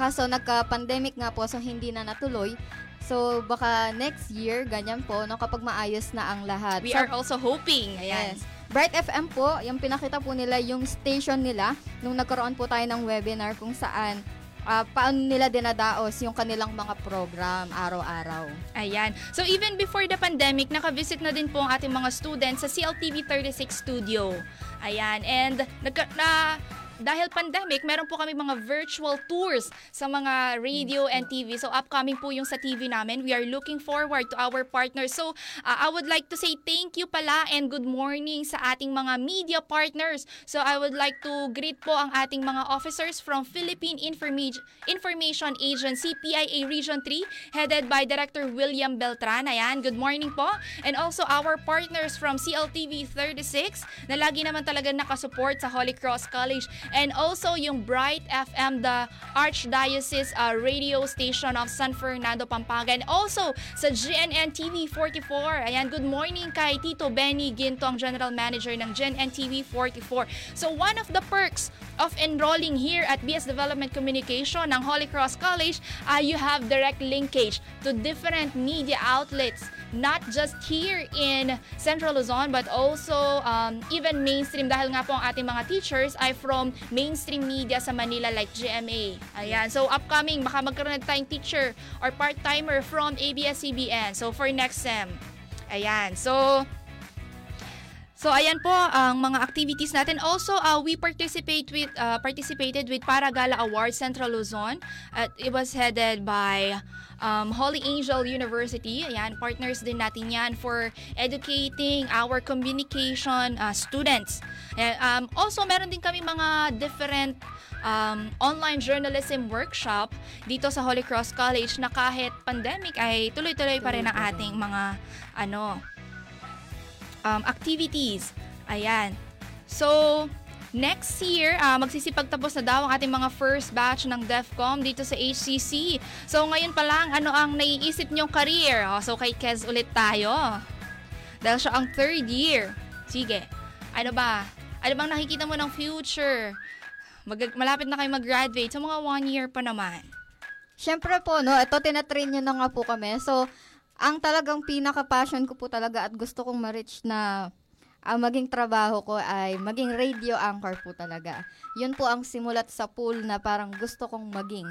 [0.00, 2.56] Kaso nagka-pandemic nga po so hindi na natuloy.
[3.04, 6.80] So baka next year ganyan po no kapag maayos na ang lahat.
[6.80, 8.00] We Sa- are also hoping.
[8.00, 8.36] Ayan.
[8.36, 8.40] Yes.
[8.72, 13.06] Bright FM po, yung pinakita po nila yung station nila nung nagkaroon po tayo ng
[13.06, 14.18] webinar kung saan
[14.64, 18.48] ah, paano nila dinadaos yung kanilang mga program araw-araw.
[18.74, 19.12] Ayan.
[19.36, 23.28] So even before the pandemic, naka-visit na din po ang ating mga students sa CLTV
[23.28, 24.32] 36 studio.
[24.80, 25.22] Ayan.
[25.22, 26.58] And nagka, na,
[27.02, 31.58] dahil pandemic, meron po kami mga virtual tours sa mga radio and TV.
[31.58, 33.26] So upcoming po yung sa TV namin.
[33.26, 35.10] We are looking forward to our partners.
[35.10, 35.34] So
[35.66, 39.18] uh, I would like to say thank you pala and good morning sa ating mga
[39.18, 40.26] media partners.
[40.46, 45.56] So I would like to greet po ang ating mga officers from Philippine Informa- Information
[45.58, 49.50] Agency, PIA Region 3, headed by Director William Beltran.
[49.50, 50.50] Ayan, good morning po.
[50.86, 56.28] And also our partners from CLTV 36 na lagi naman talaga nakasupport sa Holy Cross
[56.28, 56.66] College.
[56.92, 62.92] And also yung Bright FM, the Archdiocese uh, radio station of San Fernando, Pampanga.
[62.92, 65.70] And also sa GNN TV 44.
[65.70, 70.26] Ayan, good morning kay Tito Benny Ginto, ang General Manager ng GNN TV 44.
[70.54, 75.36] So one of the perks of enrolling here at BS Development Communication ng Holy Cross
[75.36, 75.78] College,
[76.10, 82.50] uh, you have direct linkage to different media outlets not just here in Central Luzon
[82.50, 87.46] but also um, even mainstream dahil nga po ang ating mga teachers ay from mainstream
[87.46, 89.16] media sa Manila like GMA.
[89.38, 89.70] Ayan.
[89.70, 94.12] So upcoming, baka magkaroon na tayong teacher or part-timer from ABS-CBN.
[94.18, 95.08] So for next SEM.
[95.70, 96.18] Ayan.
[96.18, 96.66] So
[98.24, 100.16] So ayan po ang mga activities natin.
[100.16, 104.80] Also, uh, we participate with uh, participated with Paragala Awards Central Luzon.
[105.12, 106.80] At it was headed by
[107.20, 109.04] um, Holy Angel University.
[109.04, 110.88] Ayan, partners din natin yan for
[111.20, 114.40] educating our communication uh, students.
[114.80, 117.36] Ayan, um, also, meron din kami mga different
[117.84, 120.16] um, online journalism workshop
[120.48, 124.96] dito sa Holy Cross College na kahit pandemic ay tuloy-tuloy pa rin ang ating mga
[125.36, 125.76] ano
[127.24, 128.30] um, activities.
[128.68, 129.16] Ayan.
[129.64, 130.28] So,
[130.70, 135.16] next year, ah, magsisipagtapos na daw ang ating mga first batch ng DEFCOM dito sa
[135.16, 135.98] HCC.
[136.28, 138.84] So, ngayon pa lang, ano ang naiisip nyong career?
[138.86, 140.30] Oh, so, kay Kez ulit tayo.
[141.40, 142.76] Dahil siya ang third year.
[143.08, 143.44] Sige.
[143.96, 144.44] Ano ba?
[144.84, 146.52] Ano bang nakikita mo ng future?
[147.24, 148.72] Mag- malapit na kayo mag-graduate.
[148.72, 150.04] So, mga one year pa naman.
[150.74, 153.16] Siyempre po, no, ito tinatrain nyo na nga po kami.
[153.22, 153.46] So,
[153.98, 157.50] ang talagang pinaka-passion ko po talaga at gusto kong ma-reach na
[158.04, 161.40] ang maging trabaho ko ay maging radio anchor po talaga.
[161.80, 164.68] Yun po ang simulat sa pool na parang gusto kong maging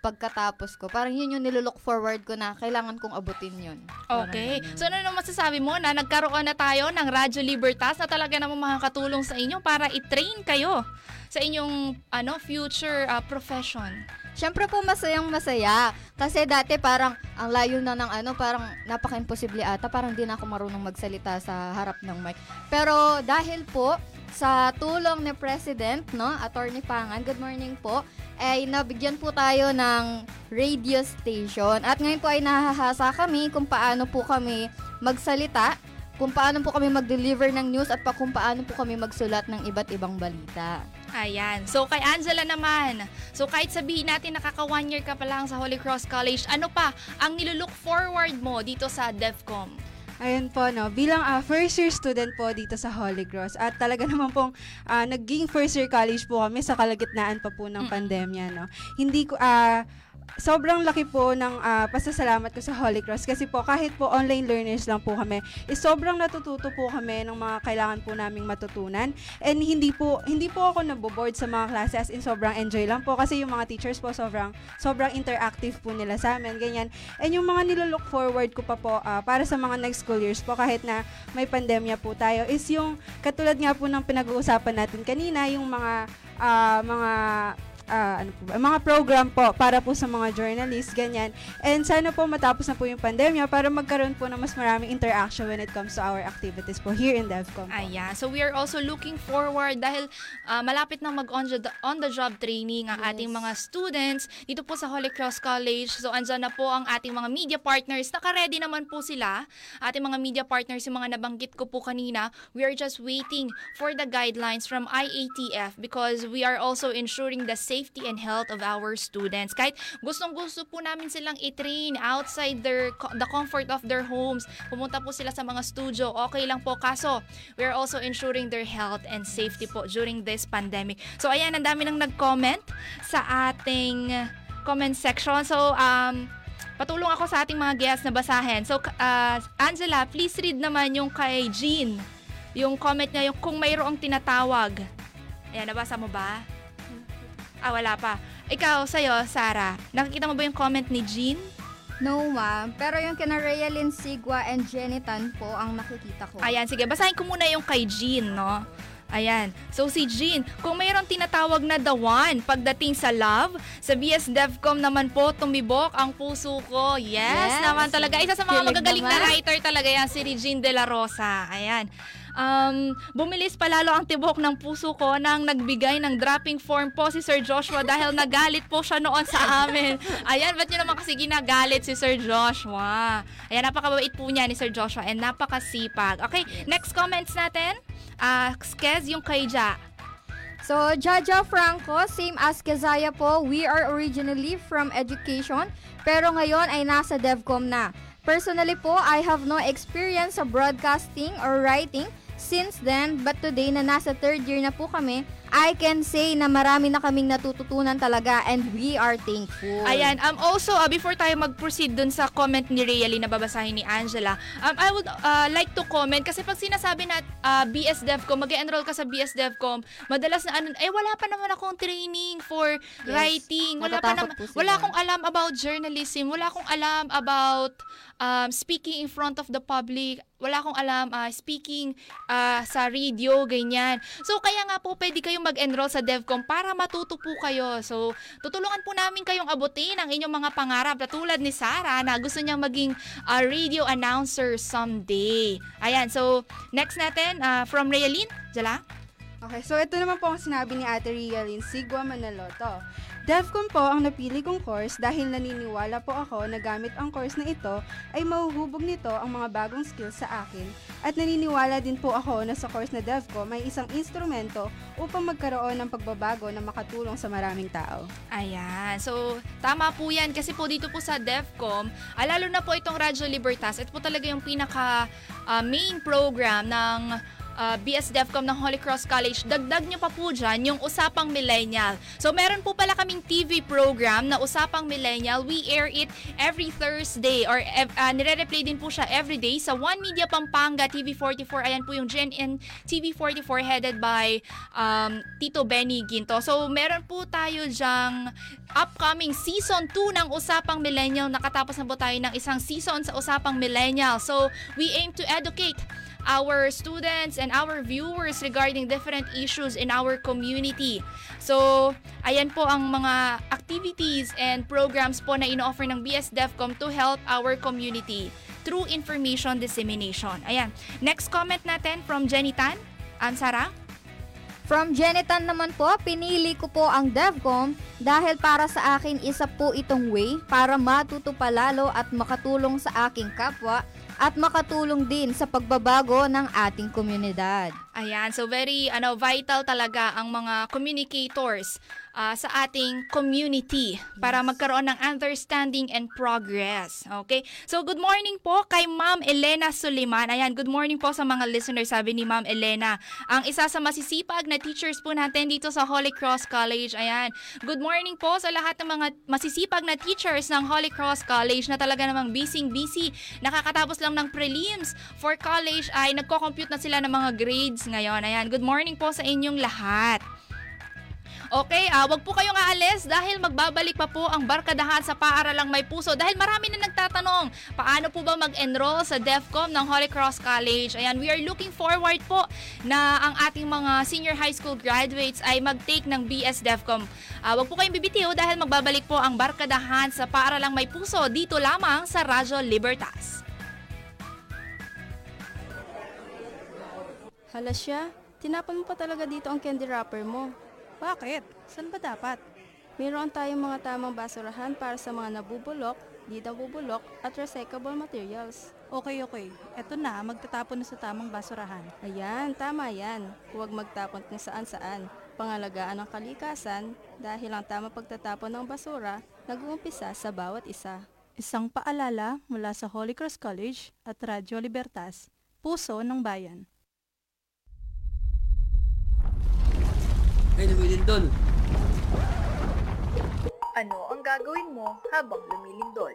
[0.00, 0.88] pagkatapos ko.
[0.88, 3.78] Parang yun yung nilulook forward ko na kailangan kong abutin yun.
[4.08, 4.64] Okay.
[4.74, 8.58] So ano naman masasabi mo na nagkaroon na tayo ng Radyo Libertas na talaga namang
[8.58, 10.82] makakatulong sa inyo para i-train kayo
[11.30, 13.92] sa inyong ano future uh, profession?
[14.34, 15.92] Siyempre po masayang masaya.
[16.16, 19.92] Kasi dati parang ang layo na ng ano, parang napaka-imposible ata.
[19.92, 22.38] Parang di na ako marunong magsalita sa harap ng mic.
[22.72, 28.06] Pero dahil po sa tulong ni President, no, Attorney Pangan, good morning po,
[28.40, 31.84] ay nabigyan po tayo ng radio station.
[31.84, 34.72] At ngayon po ay nahahasa kami kung paano po kami
[35.04, 35.76] magsalita,
[36.16, 39.64] kung paano po kami mag-deliver ng news at pa kung paano po kami magsulat ng
[39.68, 40.84] iba't ibang balita.
[41.16, 41.64] Ayan.
[41.64, 43.08] So, kay Angela naman.
[43.32, 46.68] So, kahit sabihin natin nakaka one year ka pa lang sa Holy Cross College, ano
[46.68, 46.92] pa
[47.24, 49.72] ang nilulook forward mo dito sa DEFCOM?
[50.20, 54.04] Ayun po, no, bilang ah, first year student po dito sa Holy Cross at talaga
[54.10, 54.52] naman pong
[54.84, 58.68] ah, naging first year college po kami sa kalagitnaan pa po ng pandemya, no.
[59.00, 59.88] Hindi ko, ah,
[60.38, 64.46] sobrang laki po ng ah, pasasalamat ko sa Holy Cross kasi po kahit po online
[64.46, 69.10] learners lang po kami, is sobrang natututo po kami ng mga kailangan po naming matutunan.
[69.42, 73.02] And hindi po hindi po ako naboboard sa mga klase as in sobrang enjoy lang
[73.02, 76.88] po kasi yung mga teachers po sobrang sobrang interactive po nila sa amin ganyan.
[77.18, 80.44] And yung mga nilolook forward ko pa po ah, para sa mga next school years
[80.44, 81.02] po kahit na
[81.32, 86.10] may pandemya po tayo is yung katulad nga po ng pinag-uusapan natin kanina yung mga
[86.36, 87.10] ah, mga
[87.90, 91.34] ah, ano po ba, mga program po para po sa mga journalists, ganyan.
[91.60, 95.50] And sana po matapos na po yung pandemya para magkaroon po ng mas maraming interaction
[95.50, 97.66] when it comes to our activities po here in DevCom.
[97.66, 97.74] po.
[97.74, 98.14] Ayan.
[98.14, 100.06] So we are also looking forward dahil
[100.46, 104.62] ah, malapit na mag on the, on the job training ang ating mga students dito
[104.62, 105.90] po sa Holy Cross College.
[105.90, 108.14] So andyan na po ang ating mga media partners.
[108.14, 109.44] Naka-ready naman po sila.
[109.82, 112.30] Ating mga media partners, yung mga nabanggit ko po kanina.
[112.54, 117.58] We are just waiting for the guidelines from IATF because we are also ensuring the
[117.58, 119.56] safety and health of our students.
[119.56, 124.44] Kahit gustong-gusto po namin silang i-train outside their the comfort of their homes.
[124.68, 126.12] Pumunta po sila sa mga studio.
[126.28, 126.76] Okay lang po.
[126.76, 127.24] Kaso,
[127.56, 131.00] we are also ensuring their health and safety po during this pandemic.
[131.16, 132.60] So, ayan, ang dami nang nag-comment
[133.04, 134.12] sa ating
[134.64, 135.40] comment section.
[135.46, 136.28] So, um,
[136.76, 138.64] patulong ako sa ating mga guests na basahin.
[138.64, 142.00] So, uh, Angela, please read naman yung kay Jean.
[142.56, 144.82] Yung comment niya, yung kung mayroong tinatawag.
[145.54, 146.59] Ayan, nabasa mo ba?
[147.60, 148.16] Ah, wala pa.
[148.48, 151.38] Ikaw, sa'yo, Sarah, nakikita mo ba yung comment ni Jean?
[152.00, 152.72] No, ma'am.
[152.74, 156.40] Pero yung kina Rayalyn Sigwa and Jenny Tan po ang nakikita ko.
[156.40, 158.64] Ayan, sige, basahin ko muna yung kay Jean, no?
[159.10, 159.50] Ayan.
[159.68, 164.78] So si Jean, kung mayroong tinatawag na the one pagdating sa love, sa BS DevCom
[164.78, 166.94] naman po tumibok ang puso ko.
[166.94, 167.20] Yes,
[167.52, 167.60] Yes.
[167.60, 168.16] naman talaga.
[168.16, 169.26] Isa sa mga Kilig magagaling na naman.
[169.28, 171.50] writer talaga yan, si Regine De La Rosa.
[171.50, 171.90] Ayan.
[172.40, 177.20] Um, bumilis palalo ang tibok ng puso ko nang nagbigay ng dropping form po si
[177.20, 180.00] Sir Joshua dahil nagalit po siya noon sa amin.
[180.24, 183.20] Ayan, ba't nyo naman kasi ginagalit si Sir Joshua?
[183.52, 186.24] Ayan, napakabait po niya ni Sir Joshua and napakasipag.
[186.24, 187.76] Okay, next comments natin.
[188.16, 189.76] Ah, Skez, yung kay Ja.
[190.64, 195.68] So, Jaja Franco, same as Kezaya po, we are originally from education,
[196.04, 197.92] pero ngayon ay nasa DevCom na.
[198.22, 202.06] Personally po, I have no experience sa broadcasting or writing
[202.40, 206.46] since then, but today na nasa third year na po kami, I can say na
[206.46, 209.82] marami na kaming natututunan talaga and we are thankful.
[209.82, 213.82] Ayan, um also uh, before tayo mag-proceed dun sa comment ni Rayali na babasahin ni
[213.82, 218.46] Angela, um I would uh, like to comment kasi pag sinasabi na uh, BS DevCom,
[218.46, 222.78] mag-enroll ka sa BS DevCom, madalas na ano, eh wala pa naman akong training for
[223.02, 223.10] Yes.
[223.10, 223.82] writing.
[223.82, 227.74] Wala pa naman wala akong alam about journalism, wala akong alam about
[228.20, 231.96] um, speaking in front of the public, wala akong alam uh, speaking
[232.28, 233.98] uh, sa radio, ganyan.
[234.22, 237.80] So, kaya nga po, pwede kayong mag-enroll sa DevCom para matuto po kayo.
[237.80, 238.12] So,
[238.44, 241.00] tutulungan po namin kayong abutin ang inyong mga pangarap.
[241.08, 242.92] Tulad ni Sarah na gusto niyang maging
[243.24, 245.56] uh, radio announcer someday.
[245.80, 248.84] Ayan, so, next natin, uh, from Realin, Jala?
[249.40, 252.84] Okay, so ito naman po ang sinabi ni Ate Rialyn Sigwa Manaloto.
[253.30, 257.46] DevCom po ang napili kong course dahil naniniwala po ako na gamit ang course na
[257.46, 257.78] ito
[258.10, 260.66] ay mahuhubog nito ang mga bagong skills sa akin
[261.06, 264.66] at naniniwala din po ako na sa course na DevCom may isang instrumento
[264.98, 268.10] upang magkaroon ng pagbabago na makatulong sa maraming tao.
[268.34, 268.98] Ayan.
[268.98, 270.34] So, tama po yan.
[270.34, 271.86] Kasi po dito po sa DEFCOM,
[272.18, 275.06] ah, lalo na po itong Radyo Libertas, ito po talaga yung pinaka
[275.46, 277.00] ah, main program ng
[277.56, 279.46] ah, BS DEFCOM ng Holy Cross College.
[279.46, 281.96] Dagdag nyo pa po dyan yung Usapang Millennial.
[282.18, 285.42] So, meron po pala kaming TV program na Usapang Millennial.
[285.46, 287.62] We air it every Thursday or
[287.96, 291.60] ah, nire-replay din po siya every day sa One Media Pampanga TV44.
[291.66, 294.42] Ayan po yung GNN TV44 headed by
[294.74, 296.42] um, Tito Benny Ginto.
[296.42, 298.30] So, meron po tayo dyang
[298.74, 301.30] upcoming season 2 ng Usapang Millennial.
[301.30, 304.18] Nakatapos na po tayo ng isang season sa Usapang Millennial.
[304.22, 305.78] So, we aim to educate
[306.26, 311.04] our students and our viewers regarding different issues in our community.
[311.38, 311.92] So,
[312.24, 317.20] ayan po ang mga activities and programs po na ino-offer ng BS DevCom to help
[317.28, 318.28] our community
[318.66, 320.36] through information dissemination.
[320.44, 320.68] Ayan.
[321.00, 322.76] Next comment natin from Jenny Tan.
[323.20, 323.72] Ansara?
[324.70, 329.74] From Jenitan naman po, pinili ko po ang DevCom dahil para sa akin isa po
[329.74, 333.82] itong way para matuto pa lalo at makatulong sa aking kapwa
[334.20, 337.72] at makatulong din sa pagbabago ng ating komunidad.
[338.00, 341.76] Ayan, so very ano vital talaga ang mga communicators
[342.14, 347.04] ah, sa ating community para magkaroon ng understanding and progress.
[347.24, 347.44] Okay?
[347.68, 350.32] So good morning po kay Ma'am Elena Suliman.
[350.32, 352.96] Ayan, good morning po sa mga listeners sabi ni Ma'am Elena.
[353.28, 356.96] Ang isa sa masisipag na teachers po natin dito sa Holy Cross College.
[356.96, 357.30] Ayan.
[357.62, 361.76] Good morning po sa lahat ng mga masisipag na teachers ng Holy Cross College na
[361.76, 363.12] talaga namang busy-busy.
[363.44, 368.22] Nakakatapos lang ng prelims for college ay nagko-compute na sila ng mga grades ngayon.
[368.22, 370.22] Ayan, good morning po sa inyong lahat.
[371.50, 375.82] Okay, ah, wag po kayong aalis dahil magbabalik pa po ang barkadahan sa paaralang may
[375.82, 380.94] puso dahil marami na nagtatanong, paano po ba mag-enroll sa DEFCOM ng Holy Cross College?
[380.94, 382.46] Ayan, we are looking forward po
[382.86, 387.02] na ang ating mga senior high school graduates ay mag-take ng BS DEFCOM.
[387.42, 391.58] Ah, wag po kayong bibitiw dahil magbabalik po ang barkadahan sa paaralang may puso dito
[391.58, 393.49] lamang sa Radyo Libertas.
[397.50, 400.54] Hala siya, tinapon mo pa talaga dito ang candy wrapper mo.
[401.02, 401.42] Bakit?
[401.66, 402.38] Saan ba dapat?
[402.94, 405.98] Mayroon tayong mga tamang basurahan para sa mga nabubulok,
[406.30, 408.70] di nabubulok, at recyclable materials.
[408.86, 409.50] Okay, okay.
[409.74, 411.82] Eto na, magtatapon na sa tamang basurahan.
[412.06, 413.26] Ayan, tama yan.
[413.50, 415.10] Huwag magtapon kung saan-saan.
[415.34, 419.18] Pangalagaan ng kalikasan dahil ang tamang pagtatapon ng basura
[419.50, 421.02] nag-uumpisa sa bawat isa.
[421.34, 425.26] Isang paalala mula sa Holy Cross College at Radyo Libertas,
[425.58, 426.68] Puso ng Bayan.
[430.68, 431.24] Lumilindol.
[433.78, 436.12] Ano ang gagawin mo habang lumilindol?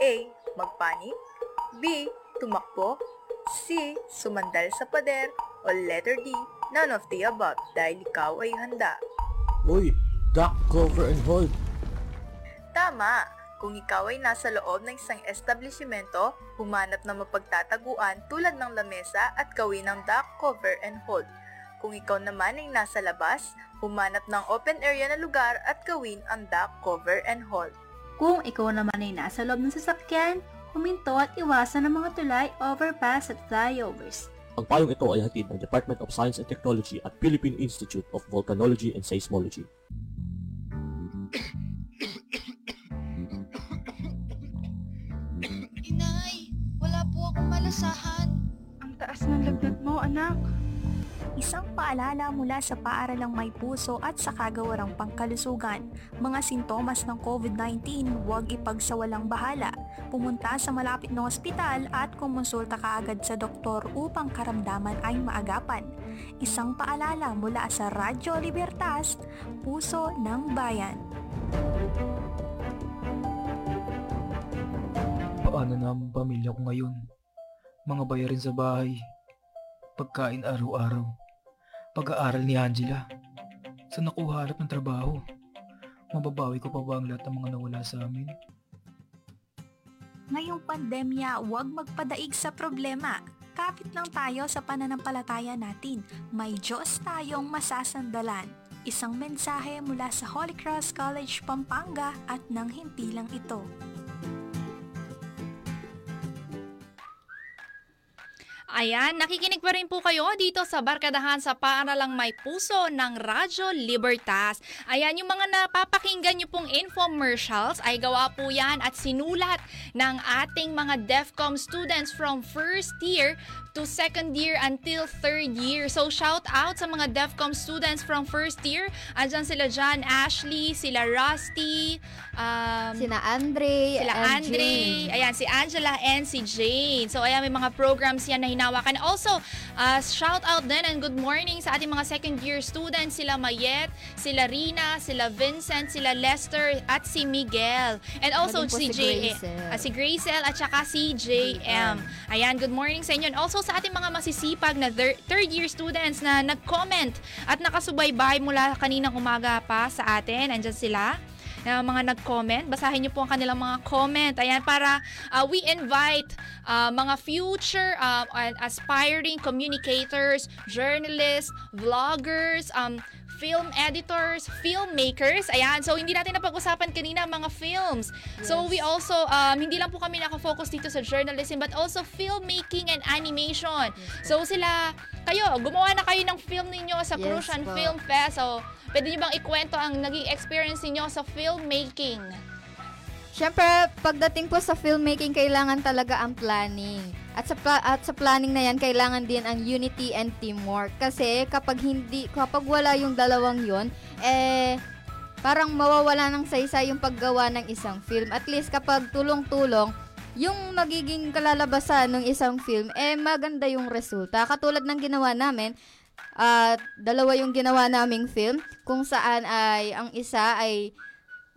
[0.00, 0.12] A.
[0.58, 1.16] Magpanik
[1.78, 2.08] B.
[2.40, 3.00] Tumakbo
[3.50, 3.96] C.
[4.10, 5.30] Sumandal sa pader
[5.64, 6.32] o letter D.
[6.70, 8.94] None of the above dahil ikaw ay handa.
[9.66, 9.90] Uy,
[10.32, 11.50] duck cover and hold.
[12.70, 13.26] Tama!
[13.60, 19.52] Kung ikaw ay nasa loob ng isang establishmento, humanap ng mapagtataguan tulad ng lamesa at
[19.52, 21.28] gawin ng duck cover and hold.
[21.80, 26.44] Kung ikaw naman ay nasa labas, humanap ng open area na lugar at gawin ang
[26.52, 27.72] duck cover and hold.
[28.20, 30.44] Kung ikaw naman ay nasa loob ng sasakyan,
[30.76, 34.28] huminto at iwasan ang mga tulay, overpass at flyovers.
[34.60, 38.20] Ang payong ito ay hatid ng Department of Science and Technology at Philippine Institute of
[38.28, 39.64] Volcanology and Seismology.
[45.88, 48.28] Inay, wala po akong malasahan.
[48.84, 50.36] Ang taas ng lagnat mo, anak.
[51.38, 55.88] Isang paalala mula sa paaralang may puso at sa kagawarang pangkalusugan.
[56.20, 59.72] Mga sintomas ng COVID-19, huwag ipagsawalang bahala.
[60.12, 65.86] Pumunta sa malapit na ospital at kumonsulta kaagad sa doktor upang karamdaman ay maagapan.
[66.42, 69.16] Isang paalala mula sa Radyo Libertas,
[69.64, 70.96] Puso ng Bayan.
[75.50, 76.94] Paano na ang pamilya ko ngayon?
[77.88, 78.94] Mga bayarin sa bahay.
[80.00, 81.04] Pagkain araw-araw.
[81.92, 83.04] Pag-aaral ni Angela.
[83.92, 85.20] Saan ako harap ng trabaho?
[86.16, 88.24] Mababawi ko pa ba ang lahat ng mga nawala sa amin?
[90.32, 93.20] Ngayong pandemya, huwag magpadaig sa problema.
[93.52, 96.00] Kapit lang tayo sa pananampalataya natin.
[96.32, 98.48] May Diyos tayong masasandalan.
[98.88, 103.68] Isang mensahe mula sa Holy Cross College, Pampanga at nang hindi lang ito.
[108.70, 113.74] Ayan, nakikinig pa rin po kayo dito sa Barkadahan sa Paaralang May Puso ng Radyo
[113.74, 114.62] Libertas.
[114.86, 119.58] Ayan, yung mga napapakinggan nyo pong infomercials ay gawa po yan at sinulat
[119.98, 123.34] ng ating mga DEFCOM students from first year
[123.80, 125.88] to second year until third year.
[125.88, 128.92] So shout out sa mga DEFCOM students from first year.
[129.16, 131.96] Andyan sila John, Ashley, sila Rusty,
[132.36, 135.08] um, Sina Andre sila and Andre, Jane.
[135.16, 137.08] ayan, si Angela and si Jane.
[137.08, 139.00] So, ayan, may mga programs yan na hinawakan.
[139.00, 139.40] Also,
[139.80, 143.88] uh, shout out din and good morning sa ating mga second year students, sila Mayet,
[144.20, 147.96] sila Rina, sila Vincent, sila Lester, at si Miguel.
[148.20, 149.00] And also si, si J,
[149.32, 149.72] Gracel.
[149.72, 151.96] ah, si Gracel at saka si JM.
[152.28, 153.32] Ayan, good morning sa inyo.
[153.32, 157.14] And also sa ating mga masisipag na thir- third year students na nag-comment
[157.46, 160.50] at nakasubaybay mula kaninang umaga pa sa atin.
[160.50, 161.14] Andyan sila
[161.62, 162.66] na mga nag-comment.
[162.66, 164.34] Basahin niyo po ang kanilang mga comment.
[164.42, 164.98] Ayan, para
[165.30, 166.34] uh, we invite
[166.66, 168.26] uh, mga future uh,
[168.58, 172.98] aspiring communicators, journalists, vloggers, um,
[173.40, 175.48] film editors, filmmakers.
[175.48, 178.12] Ayan, so hindi natin napag-usapan kanina ang mga films.
[178.44, 178.68] So Yes.
[178.68, 183.00] we also, um, hindi lang po kami nakafocus dito sa journalism but also filmmaking and
[183.08, 183.88] animation.
[184.20, 184.92] So sila,
[185.24, 187.72] kayo, gumawa na kayo ng film ninyo sa Yes Crucian po.
[187.72, 188.36] Film Fest.
[188.36, 188.60] So
[188.92, 192.20] pwede nyo bang ikwento ang naging experience ninyo sa filmmaking?
[193.30, 193.64] Siyempre,
[194.04, 197.00] pagdating po sa filmmaking, kailangan talaga ang planning.
[197.38, 200.90] At sa, pla- at sa planning na yan, kailangan din ang unity and teamwork.
[200.98, 203.86] Kasi kapag hindi, kapag wala yung dalawang yon
[204.20, 204.76] eh,
[205.40, 208.28] parang mawawala ng saysay yung paggawa ng isang film.
[208.34, 209.94] At least kapag tulong-tulong,
[210.38, 214.46] yung magiging kalalabasan ng isang film, eh maganda yung resulta.
[214.46, 215.74] Katulad ng ginawa namin,
[216.36, 220.94] at dalawa yung ginawa naming film, kung saan ay ang isa ay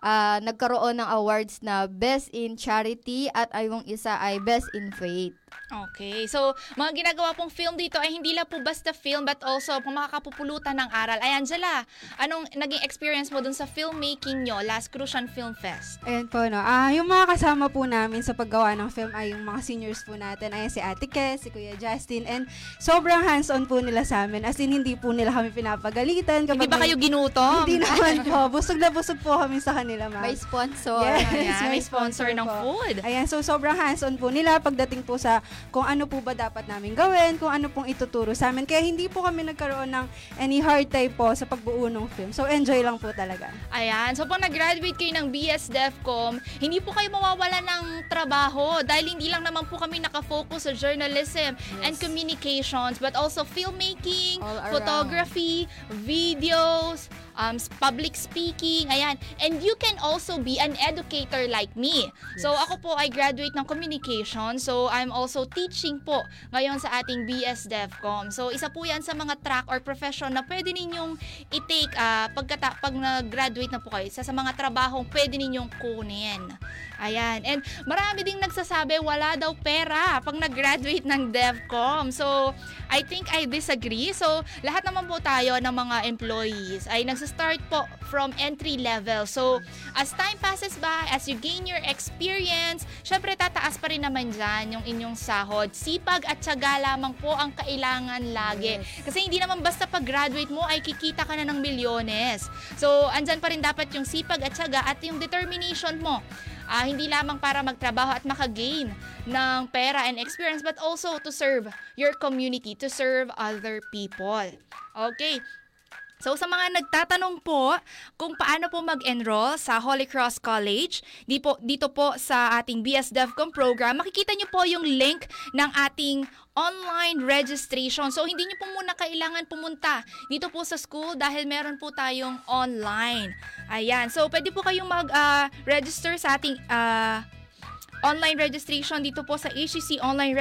[0.03, 4.91] ah, nagkaroon ng awards na Best in Charity at ay yung isa ay Best in
[4.91, 5.37] Faith.
[5.73, 6.27] Okay.
[6.27, 9.95] So, mga ginagawa pong film dito ay hindi lang po basta film but also kung
[9.95, 11.17] makakapupulutan ng aral.
[11.17, 11.85] Ay, Angela,
[12.17, 16.01] anong naging experience mo dun sa filmmaking nyo last Crucian Film Fest?
[16.05, 16.57] Ayan po, no.
[16.57, 20.13] Ah, yung mga kasama po namin sa paggawa ng film ay yung mga seniors po
[20.13, 20.53] natin.
[20.53, 22.43] Ayan si Ate Kes, si Kuya Justin, and
[22.77, 24.45] sobrang hands-on po nila sa amin.
[24.45, 26.45] As in, hindi po nila kami pinapagalitan.
[26.45, 27.65] Hindi ba may- kayo ginutom?
[27.65, 28.49] Hindi naman po.
[28.51, 30.23] Busog na busog po kami sa kanila, ma'am.
[30.23, 31.01] May sponsor.
[31.03, 32.55] Yes, Ayan, may sponsor ng po.
[32.61, 32.95] food.
[33.03, 36.93] Ayan, so sobrang hands-on po nila pagdating po sa kung ano po ba dapat namin
[36.93, 38.67] gawin, kung ano pong ituturo sa amin.
[38.67, 40.05] Kaya hindi po kami nagkaroon ng
[40.37, 42.31] any hard time po sa pagbuo ng film.
[42.31, 43.49] So enjoy lang po talaga.
[43.73, 44.13] Ayan.
[44.13, 49.27] So, pag nag-graduate kayo ng BS DevCom, hindi po kayo mawawala ng trabaho dahil hindi
[49.29, 54.39] lang naman po kami nakafocus sa journalism and communications but also filmmaking,
[54.69, 55.65] photography,
[56.05, 59.17] videos, um, public speaking, ayan.
[59.41, 62.09] And you can also be an educator like me.
[62.37, 64.57] So, ako po ay graduate ng communication.
[64.57, 68.33] So, I'm also teaching po ngayon sa ating BS DevCom.
[68.33, 71.17] So, isa po yan sa mga track or profession na pwede ninyong
[71.53, 74.09] i-take ah, pagkata- pag nag-graduate na po kayo.
[74.09, 76.41] Isa sa mga trabahong pwede ninyong kunin.
[77.03, 77.43] Ayan.
[77.43, 82.15] And marami ding nagsasabi wala daw pera pag nag-graduate ng DevCom.
[82.15, 82.55] So,
[82.87, 84.15] I think I disagree.
[84.15, 89.27] So, lahat naman po tayo ng mga employees ay nagsa-start po from entry level.
[89.27, 89.59] So,
[89.99, 94.79] as time passes by, as you gain your experience, syempre tataas pa rin naman dyan
[94.79, 95.75] yung inyong sahod.
[95.75, 98.79] Sipag at tiyaga lamang po ang kailangan lagi.
[99.03, 102.47] Kasi hindi naman basta pag-graduate mo ay kikita ka na ng milyones.
[102.79, 106.23] So, andyan pa rin dapat yung sipag at tiyaga at yung determination mo.
[106.67, 108.91] Ah, hindi lamang para magtrabaho at makagain
[109.27, 114.51] ng pera and experience but also to serve your community, to serve other people.
[114.93, 115.39] Okay.
[116.23, 117.75] So sa mga nagtatanong po
[118.15, 123.11] kung paano po mag-enroll sa Holy Cross College, di po, dito po sa ating BS
[123.11, 126.23] DevCom program, makikita niyo po yung link ng ating
[126.55, 128.07] online registration.
[128.07, 132.39] So hindi niyo po muna kailangan pumunta dito po sa school dahil meron po tayong
[132.47, 133.35] online.
[133.67, 134.07] Ayan.
[134.07, 137.27] So pwede po kayong mag-register sa ating ah,
[137.99, 140.39] online registration dito po sa HCC online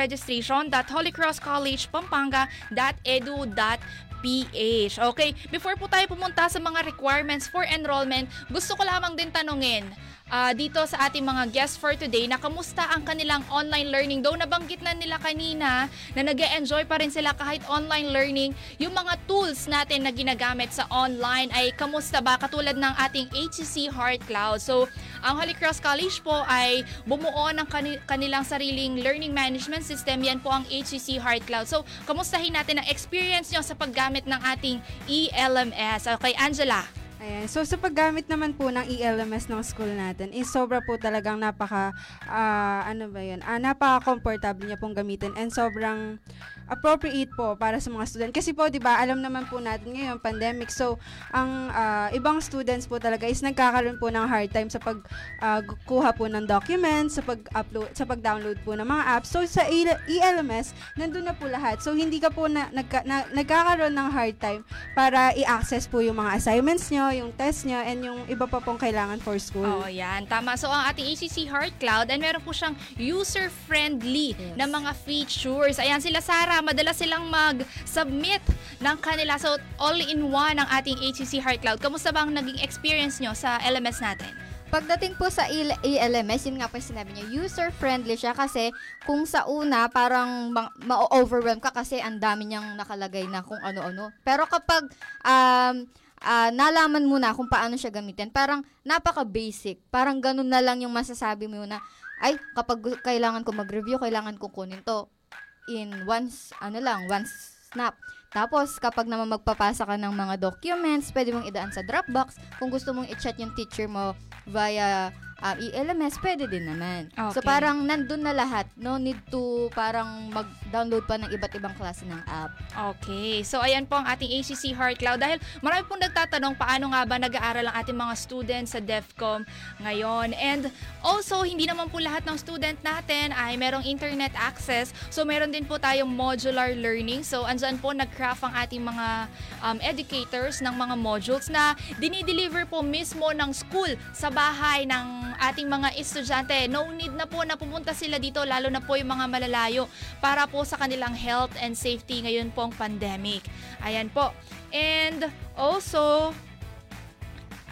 [4.23, 4.95] registration.holycrosscollegepampanga.edu.ph.
[5.13, 9.85] Okay, before po tayo pumunta sa mga requirements for enrollment, gusto ko lamang din tanungin
[10.33, 14.25] ah, dito sa ating mga guests for today na kamusta ang kanilang online learning.
[14.25, 18.51] Though nabanggit na nila kanina na nag enjoy pa rin sila kahit online learning,
[18.81, 22.41] yung mga tools natin na ginagamit sa online ay kamusta ba?
[22.41, 24.59] Katulad ng ating HCC Heart Cloud.
[24.63, 24.89] So,
[25.23, 30.21] ang Holy Cross College po ay bumuo ng kani- kanilang sariling learning management system.
[30.27, 31.67] Yan po ang HCC Heart Cloud.
[31.71, 36.11] So, kamustahin natin ang experience nyo sa paggamit ng ating ELMS.
[36.19, 37.02] Okay, Angela.
[37.23, 37.47] Ayan.
[37.47, 41.39] So, sa paggamit naman po ng E ELMS ng school natin, is sobra po talagang
[41.39, 41.95] napaka,
[42.27, 46.19] ah, ano ba yun, ah, napaka-comfortable niya pong gamitin and sobrang
[46.67, 48.33] appropriate po para sa mga student.
[48.35, 50.99] Kasi po, di ba, alam naman po natin ngayon, pandemic, so,
[51.31, 56.27] ang ah, ibang students po talaga is nagkakaroon po ng hard time sa pagkuha po
[56.27, 59.31] ng documents, sa pag-upload, sa pag-download po ng mga apps.
[59.31, 61.87] So, sa E- ELMS, nandun na po lahat.
[61.87, 64.67] So, hindi ka po na, nagka, na, nagkakaroon ng hard time
[64.99, 68.77] para i-access po yung mga assignments nyo, yung test nyo, and yung iba pa pong
[68.77, 69.65] kailangan for school.
[69.65, 70.25] Oo, yan.
[70.27, 70.57] Tama.
[70.57, 75.77] So, ang ating ACC Heart Cloud, and meron po siyang user-friendly na mga features.
[75.77, 78.43] Ayan, sila Sarah, madalas silang mag-submit
[78.81, 79.37] ng kanila.
[79.37, 81.79] So, all-in-one ang ating ACC Heart Cloud.
[81.79, 84.33] Kamusta ba ang naging experience nyo sa LMS natin?
[84.73, 88.73] Pagdating po sa E- ELMS, yun nga po sinabi niya, user-friendly siya kasi
[89.05, 94.17] kung sa una, parang ma- ma-overwhelm ka kasi ang dami niyang nakalagay na kung ano-ano.
[94.25, 94.89] Pero kapag
[95.29, 95.85] um,
[96.23, 99.83] ah, nalaman mo na kung paano siya gamitin, parang napaka-basic.
[99.91, 101.83] Parang ganun na lang yung masasabi mo na,
[102.23, 105.11] ay, kapag kailangan ko mag-review, kailangan ko kunin to
[105.71, 107.27] in once, ano lang, one
[107.71, 107.95] snap.
[108.33, 112.41] Tapos, kapag naman magpapasa ka ng mga documents, pwede mong idaan sa Dropbox.
[112.57, 114.17] Kung gusto mong i-chat yung teacher mo
[114.49, 115.13] via
[115.43, 117.13] um, ELMS, pwede din naman.
[117.31, 117.45] So Okay.
[117.45, 118.71] parang nandun na lahat.
[118.75, 120.33] No need to parang
[120.73, 122.57] mag-download pa ng iba't ibang klase ng app.
[122.97, 123.45] Okay.
[123.45, 125.21] So, ayan po ang ating ACC Heart Cloud.
[125.21, 129.45] Dahil marami pong nagtatanong paano nga ba nag-aaral ang ating mga students sa DEFCOM
[129.85, 130.33] ngayon.
[130.33, 130.73] And
[131.05, 134.97] also, hindi naman po lahat ng student natin ay merong internet access.
[135.13, 137.21] So, meron din po tayong modular learning.
[137.29, 139.29] So, andyan po nag-craft ang ating mga
[139.61, 145.69] um, educators ng mga modules na dinideliver po mismo ng school sa bahay ng ating
[145.69, 146.55] mga estudyante.
[146.73, 149.85] No need na po na pumunta sila dito, lalo na po yung mga malalayo
[150.23, 153.45] para po sa kanilang health and safety ngayon pong pandemic.
[153.83, 154.31] Ayan po.
[154.73, 156.33] And also,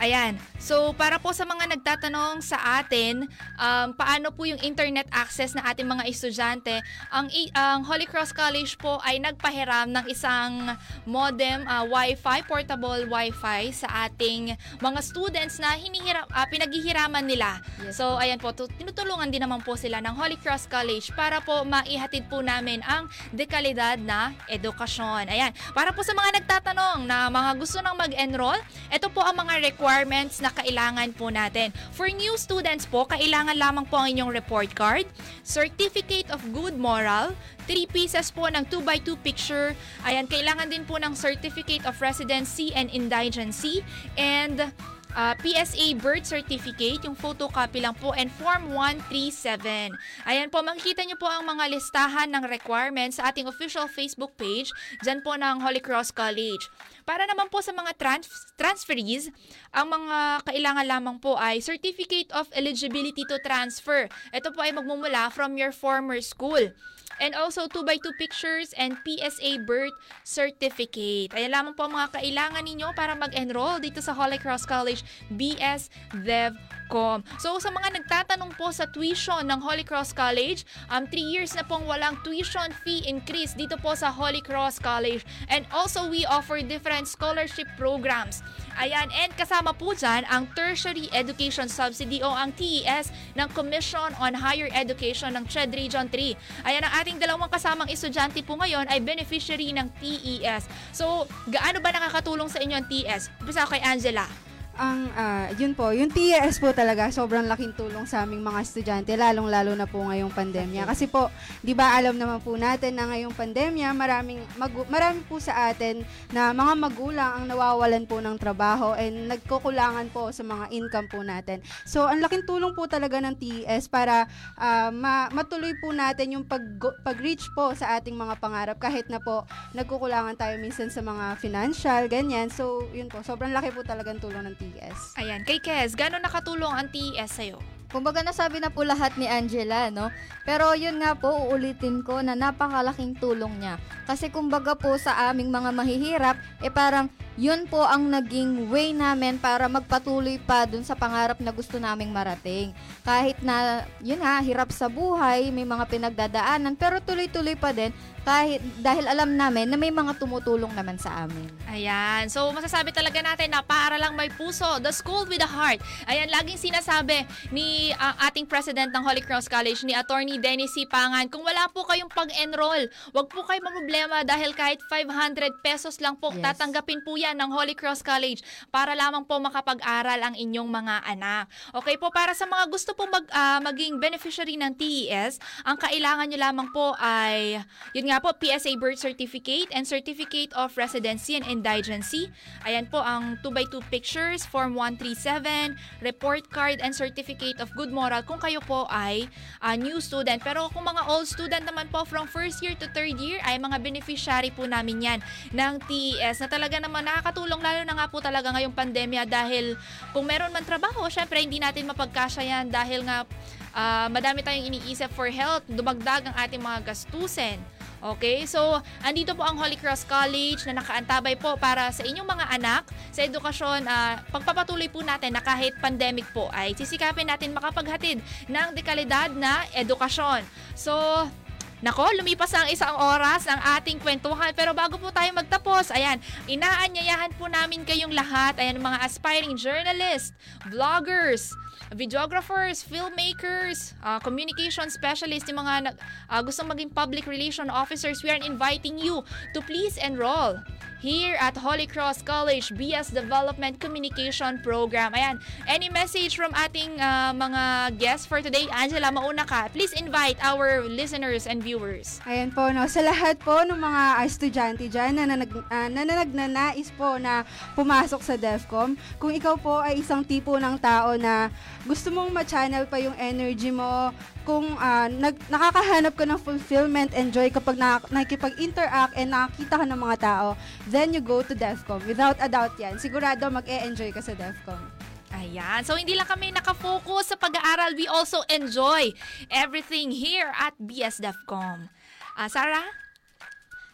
[0.01, 0.41] Ayan.
[0.57, 3.29] So, para po sa mga nagtatanong sa atin,
[3.61, 6.81] um, paano po yung internet access na ating mga estudyante,
[7.13, 10.73] ang, ang Holy Cross College po ay nagpahiram ng isang
[11.05, 17.61] modem, uh, Wi-Fi, portable Wi-Fi sa ating mga students na hinihiram, ah, pinaghihiraman nila.
[17.93, 21.61] So, ayan po, tu- tinutulungan din naman po sila ng Holy Cross College para po
[21.69, 23.05] maihatid po namin ang
[23.37, 25.29] dekalidad na edukasyon.
[25.29, 25.53] Ayan.
[25.77, 29.90] Para po sa mga nagtatanong na mga gusto nang mag-enroll, ito po ang mga requirements
[30.39, 31.75] na kailangan po natin.
[31.91, 35.03] For new students po, kailangan lamang po ang inyong report card,
[35.43, 37.35] Certificate of Good Moral,
[37.67, 39.75] 3 pieces po ng 2x2 picture.
[40.07, 43.83] Ayan, kailangan din po ng Certificate of Residency and Indigency
[44.15, 44.71] and
[45.15, 49.91] uh, PSA birth certificate, yung photocopy lang po, and Form 137.
[50.27, 54.71] Ayan po, makikita nyo po ang mga listahan ng requirements sa ating official Facebook page,
[55.03, 56.63] dyan po ng Holy Cross College.
[57.05, 59.33] Para naman po sa mga trans- transferees,
[59.71, 64.09] ang mga kailangan lamang po ay Certificate of Eligibility to Transfer.
[64.31, 66.73] Ito po ay magmumula from your former school.
[67.21, 69.93] And also 2x2 pictures and PSA birth
[70.25, 71.37] certificate.
[71.37, 75.93] Ayan lamang po ang mga kailangan ninyo para mag-enroll dito sa Holy Cross College BS
[76.91, 77.23] DevCom.
[77.39, 81.63] So sa mga nagtatanong po sa tuition ng Holy Cross College, um 3 years na
[81.63, 85.23] pong walang tuition fee increase dito po sa Holy Cross College.
[85.47, 88.43] And also we offer different scholarship programs.
[88.81, 94.33] Ayan, and kasama po dyan ang Tertiary Education Subsidy o ang TES ng Commission on
[94.33, 96.65] Higher Education ng CHED Region 3.
[96.65, 100.71] Ayan, ang ating dalawang kasamang estudyante po ngayon ay beneficiary ng TES.
[100.97, 103.29] So, gaano ba nakakatulong sa inyo ang TES?
[103.43, 104.50] Umpisa kay Angela.
[104.81, 109.13] Ang, ah, yun po, yung TES po talaga, sobrang laking tulong sa aming mga estudyante,
[109.13, 110.89] lalong-lalo na po ngayong pandemya.
[110.89, 111.29] Kasi po,
[111.61, 116.01] di ba alam naman po natin na ngayong pandemya, maraming, magu- marami po sa atin
[116.33, 121.21] na mga magulang ang nawawalan po ng trabaho and nagkukulangan po sa mga income po
[121.21, 121.61] natin.
[121.85, 126.49] So, ang laking tulong po talaga ng TES para ah, ma- matuloy po natin yung
[126.49, 129.45] pag- pag-reach po sa ating mga pangarap kahit na po
[129.77, 132.49] nagkukulangan tayo minsan sa mga financial, ganyan.
[132.49, 134.70] So, yun po, sobrang laki po talagang tulong ng TES.
[135.19, 137.80] Ayan, kay Kez, gaano nakatulong ang TES sa'yo?
[137.91, 140.15] Kumbaga nasabi na po lahat ni Angela, no?
[140.47, 143.83] Pero yun nga po, uulitin ko na napakalaking tulong niya.
[144.07, 147.11] Kasi kumbaga po sa aming mga mahihirap, eh parang
[147.41, 152.13] yun po ang naging way namin para magpatuloy pa dun sa pangarap na gusto naming
[152.13, 152.77] marating.
[153.01, 158.61] Kahit na, yun nga, hirap sa buhay, may mga pinagdadaanan, pero tuloy-tuloy pa din kahit
[158.85, 161.49] dahil alam namin na may mga tumutulong naman sa amin.
[161.73, 162.29] Ayan.
[162.29, 164.77] So, masasabi talaga natin na para lang may puso.
[164.85, 165.81] The school with a heart.
[166.05, 170.85] Ayan, laging sinasabi ni ah, ating president ng Holy Cross College, ni Attorney Dennis C.
[170.85, 172.85] Pangan, kung wala po kayong pag-enroll,
[173.17, 176.45] wag po kayo problema dahil kahit 500 pesos lang po, Yes.
[176.53, 181.45] tatanggapin po yan ng Holy Cross College para lamang po makapag-aral ang inyong mga anak.
[181.73, 186.29] Okay po, para sa mga gusto po mag, ah, maging beneficiary ng TES, ang kailangan
[186.29, 187.63] nyo lamang po ay,
[187.97, 192.29] yun nga po, PSA birth certificate and certificate of residency and indigency.
[192.67, 198.39] Ayan po ang 2x2 pictures, Form 137, report card, and certificate of good moral kung
[198.39, 199.27] kayo po ay
[199.61, 200.41] ah, new student.
[200.43, 203.79] Pero kung mga old student naman po from first year to third year, ay mga
[203.81, 205.19] beneficiary po namin yan
[205.55, 209.75] ng TES na talaga naman nakakatulong lalo na nga po talaga ngayong pandemya dahil
[210.15, 213.25] kung meron man trabaho, syempre hindi natin mapagkasya yan dahil nga
[213.75, 217.59] ah, madami tayong iniisip for health, dumagdag ang ating mga gastusin.
[218.01, 222.47] Okay, so andito po ang Holy Cross College na nakaantabay po para sa inyong mga
[222.57, 222.83] anak
[223.13, 223.85] sa edukasyon.
[223.85, 229.69] ah, pagpapatuloy po natin na kahit pandemic po ay sisikapin natin makapaghatid ng dekalidad na
[229.77, 230.41] edukasyon.
[230.73, 230.97] So,
[231.81, 234.53] Nako, lumipas ang isang oras ang ating kwentuhan.
[234.53, 240.37] Pero bago po tayo magtapos, ayan, inaanyayahan po namin kayong lahat, ayan, mga aspiring journalists,
[240.69, 241.57] vloggers,
[241.95, 245.97] videographers, filmmakers, uh, communication specialists, yung mga
[246.31, 249.23] uh, gustong maging public relation officers, we are inviting you
[249.55, 250.59] to please enroll
[251.01, 255.17] here at Holy Cross College BS Development Communication Program.
[255.17, 258.69] Ayan, any message from ating uh, mga guests for today?
[258.69, 259.73] Angela, mauna ka.
[259.73, 262.21] Please invite our listeners and viewers.
[262.29, 266.93] Ayan po, no, sa lahat po ng mga estudyante dyan na, nanag, uh, na nanagnanais
[266.95, 271.49] po na pumasok sa DEFCOM, kung ikaw po ay isang tipo ng tao na
[271.89, 274.13] gusto mong ma-channel pa yung energy mo,
[274.45, 279.85] kung uh, nag, nakakahanap ka ng fulfillment and joy kapag na, nakikipag-interact and nakakita ka
[279.87, 280.49] ng mga tao,
[280.91, 282.03] then you go to DEFCOM.
[282.05, 282.99] Without a doubt yan.
[282.99, 284.83] Sigurado mag-e-enjoy ka sa DEFCOM.
[285.31, 285.87] Ayan.
[285.87, 287.95] So, hindi lang kami nakafocus sa pag-aaral.
[287.95, 289.15] We also enjoy
[289.49, 291.87] everything here at BS DEFCOM.
[292.35, 292.87] Uh, Sarah?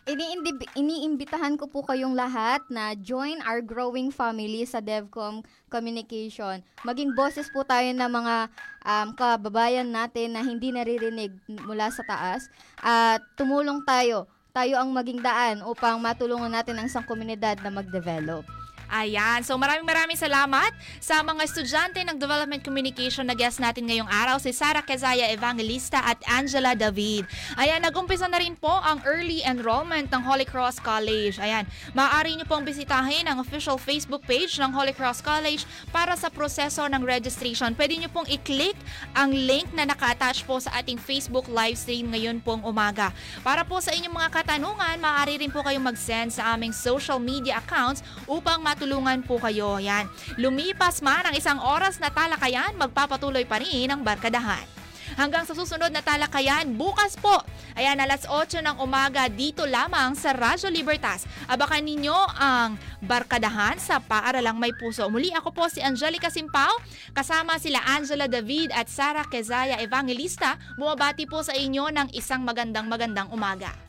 [0.06, 6.62] Iniindi- iniimbitahan ko po kayong lahat na join our growing family sa DevCom Communication.
[6.86, 8.46] Maging boses po tayo ng mga
[8.86, 12.46] um, kababayan natin na hindi naririnig mula sa taas.
[12.78, 14.30] At tumulong tayo.
[14.56, 18.40] Tayo ang maging daan upang matulungan natin ang isang komunidad na mag-develop.
[18.86, 19.42] Ayan.
[19.42, 20.70] So maraming maraming salamat
[21.02, 25.98] sa mga estudyante ng Development Communication na guest natin ngayong araw, si Sara Quezaya Evangelista
[26.02, 27.26] at Angela David.
[27.58, 31.38] Ayan, nag-umpisa na rin po ang early enrollment ng Holy Cross College.
[31.42, 36.30] Ayan, maaari niyo pong bisitahin ang official Facebook page ng Holy Cross College para sa
[36.30, 37.74] proseso ng registration.
[37.74, 38.78] Pwede niyo pong i-click
[39.14, 43.10] ang link na naka-attach po sa ating Facebook live stream ngayon pong umaga.
[43.42, 47.58] Para po sa inyong mga katanungan, maaari rin po kayong mag-send sa aming social media
[47.58, 49.80] accounts upang matulungan po kayo.
[49.80, 50.04] Yan.
[50.36, 54.68] Lumipas man ang isang oras na talakayan, magpapatuloy pa rin ang barkadahan.
[55.16, 57.40] Hanggang sa susunod na talakayan, bukas po.
[57.72, 61.24] Ayan, alas 8 ng umaga dito lamang sa Radyo Libertas.
[61.48, 65.08] Abakan ninyo ang barkadahan sa Paaralang May Puso.
[65.08, 66.76] Muli ako po si Angelica Simpao,
[67.16, 70.60] kasama sila Angela David at Sara Quezaya Evangelista.
[70.76, 73.85] Bumabati po sa inyo ng isang magandang magandang umaga.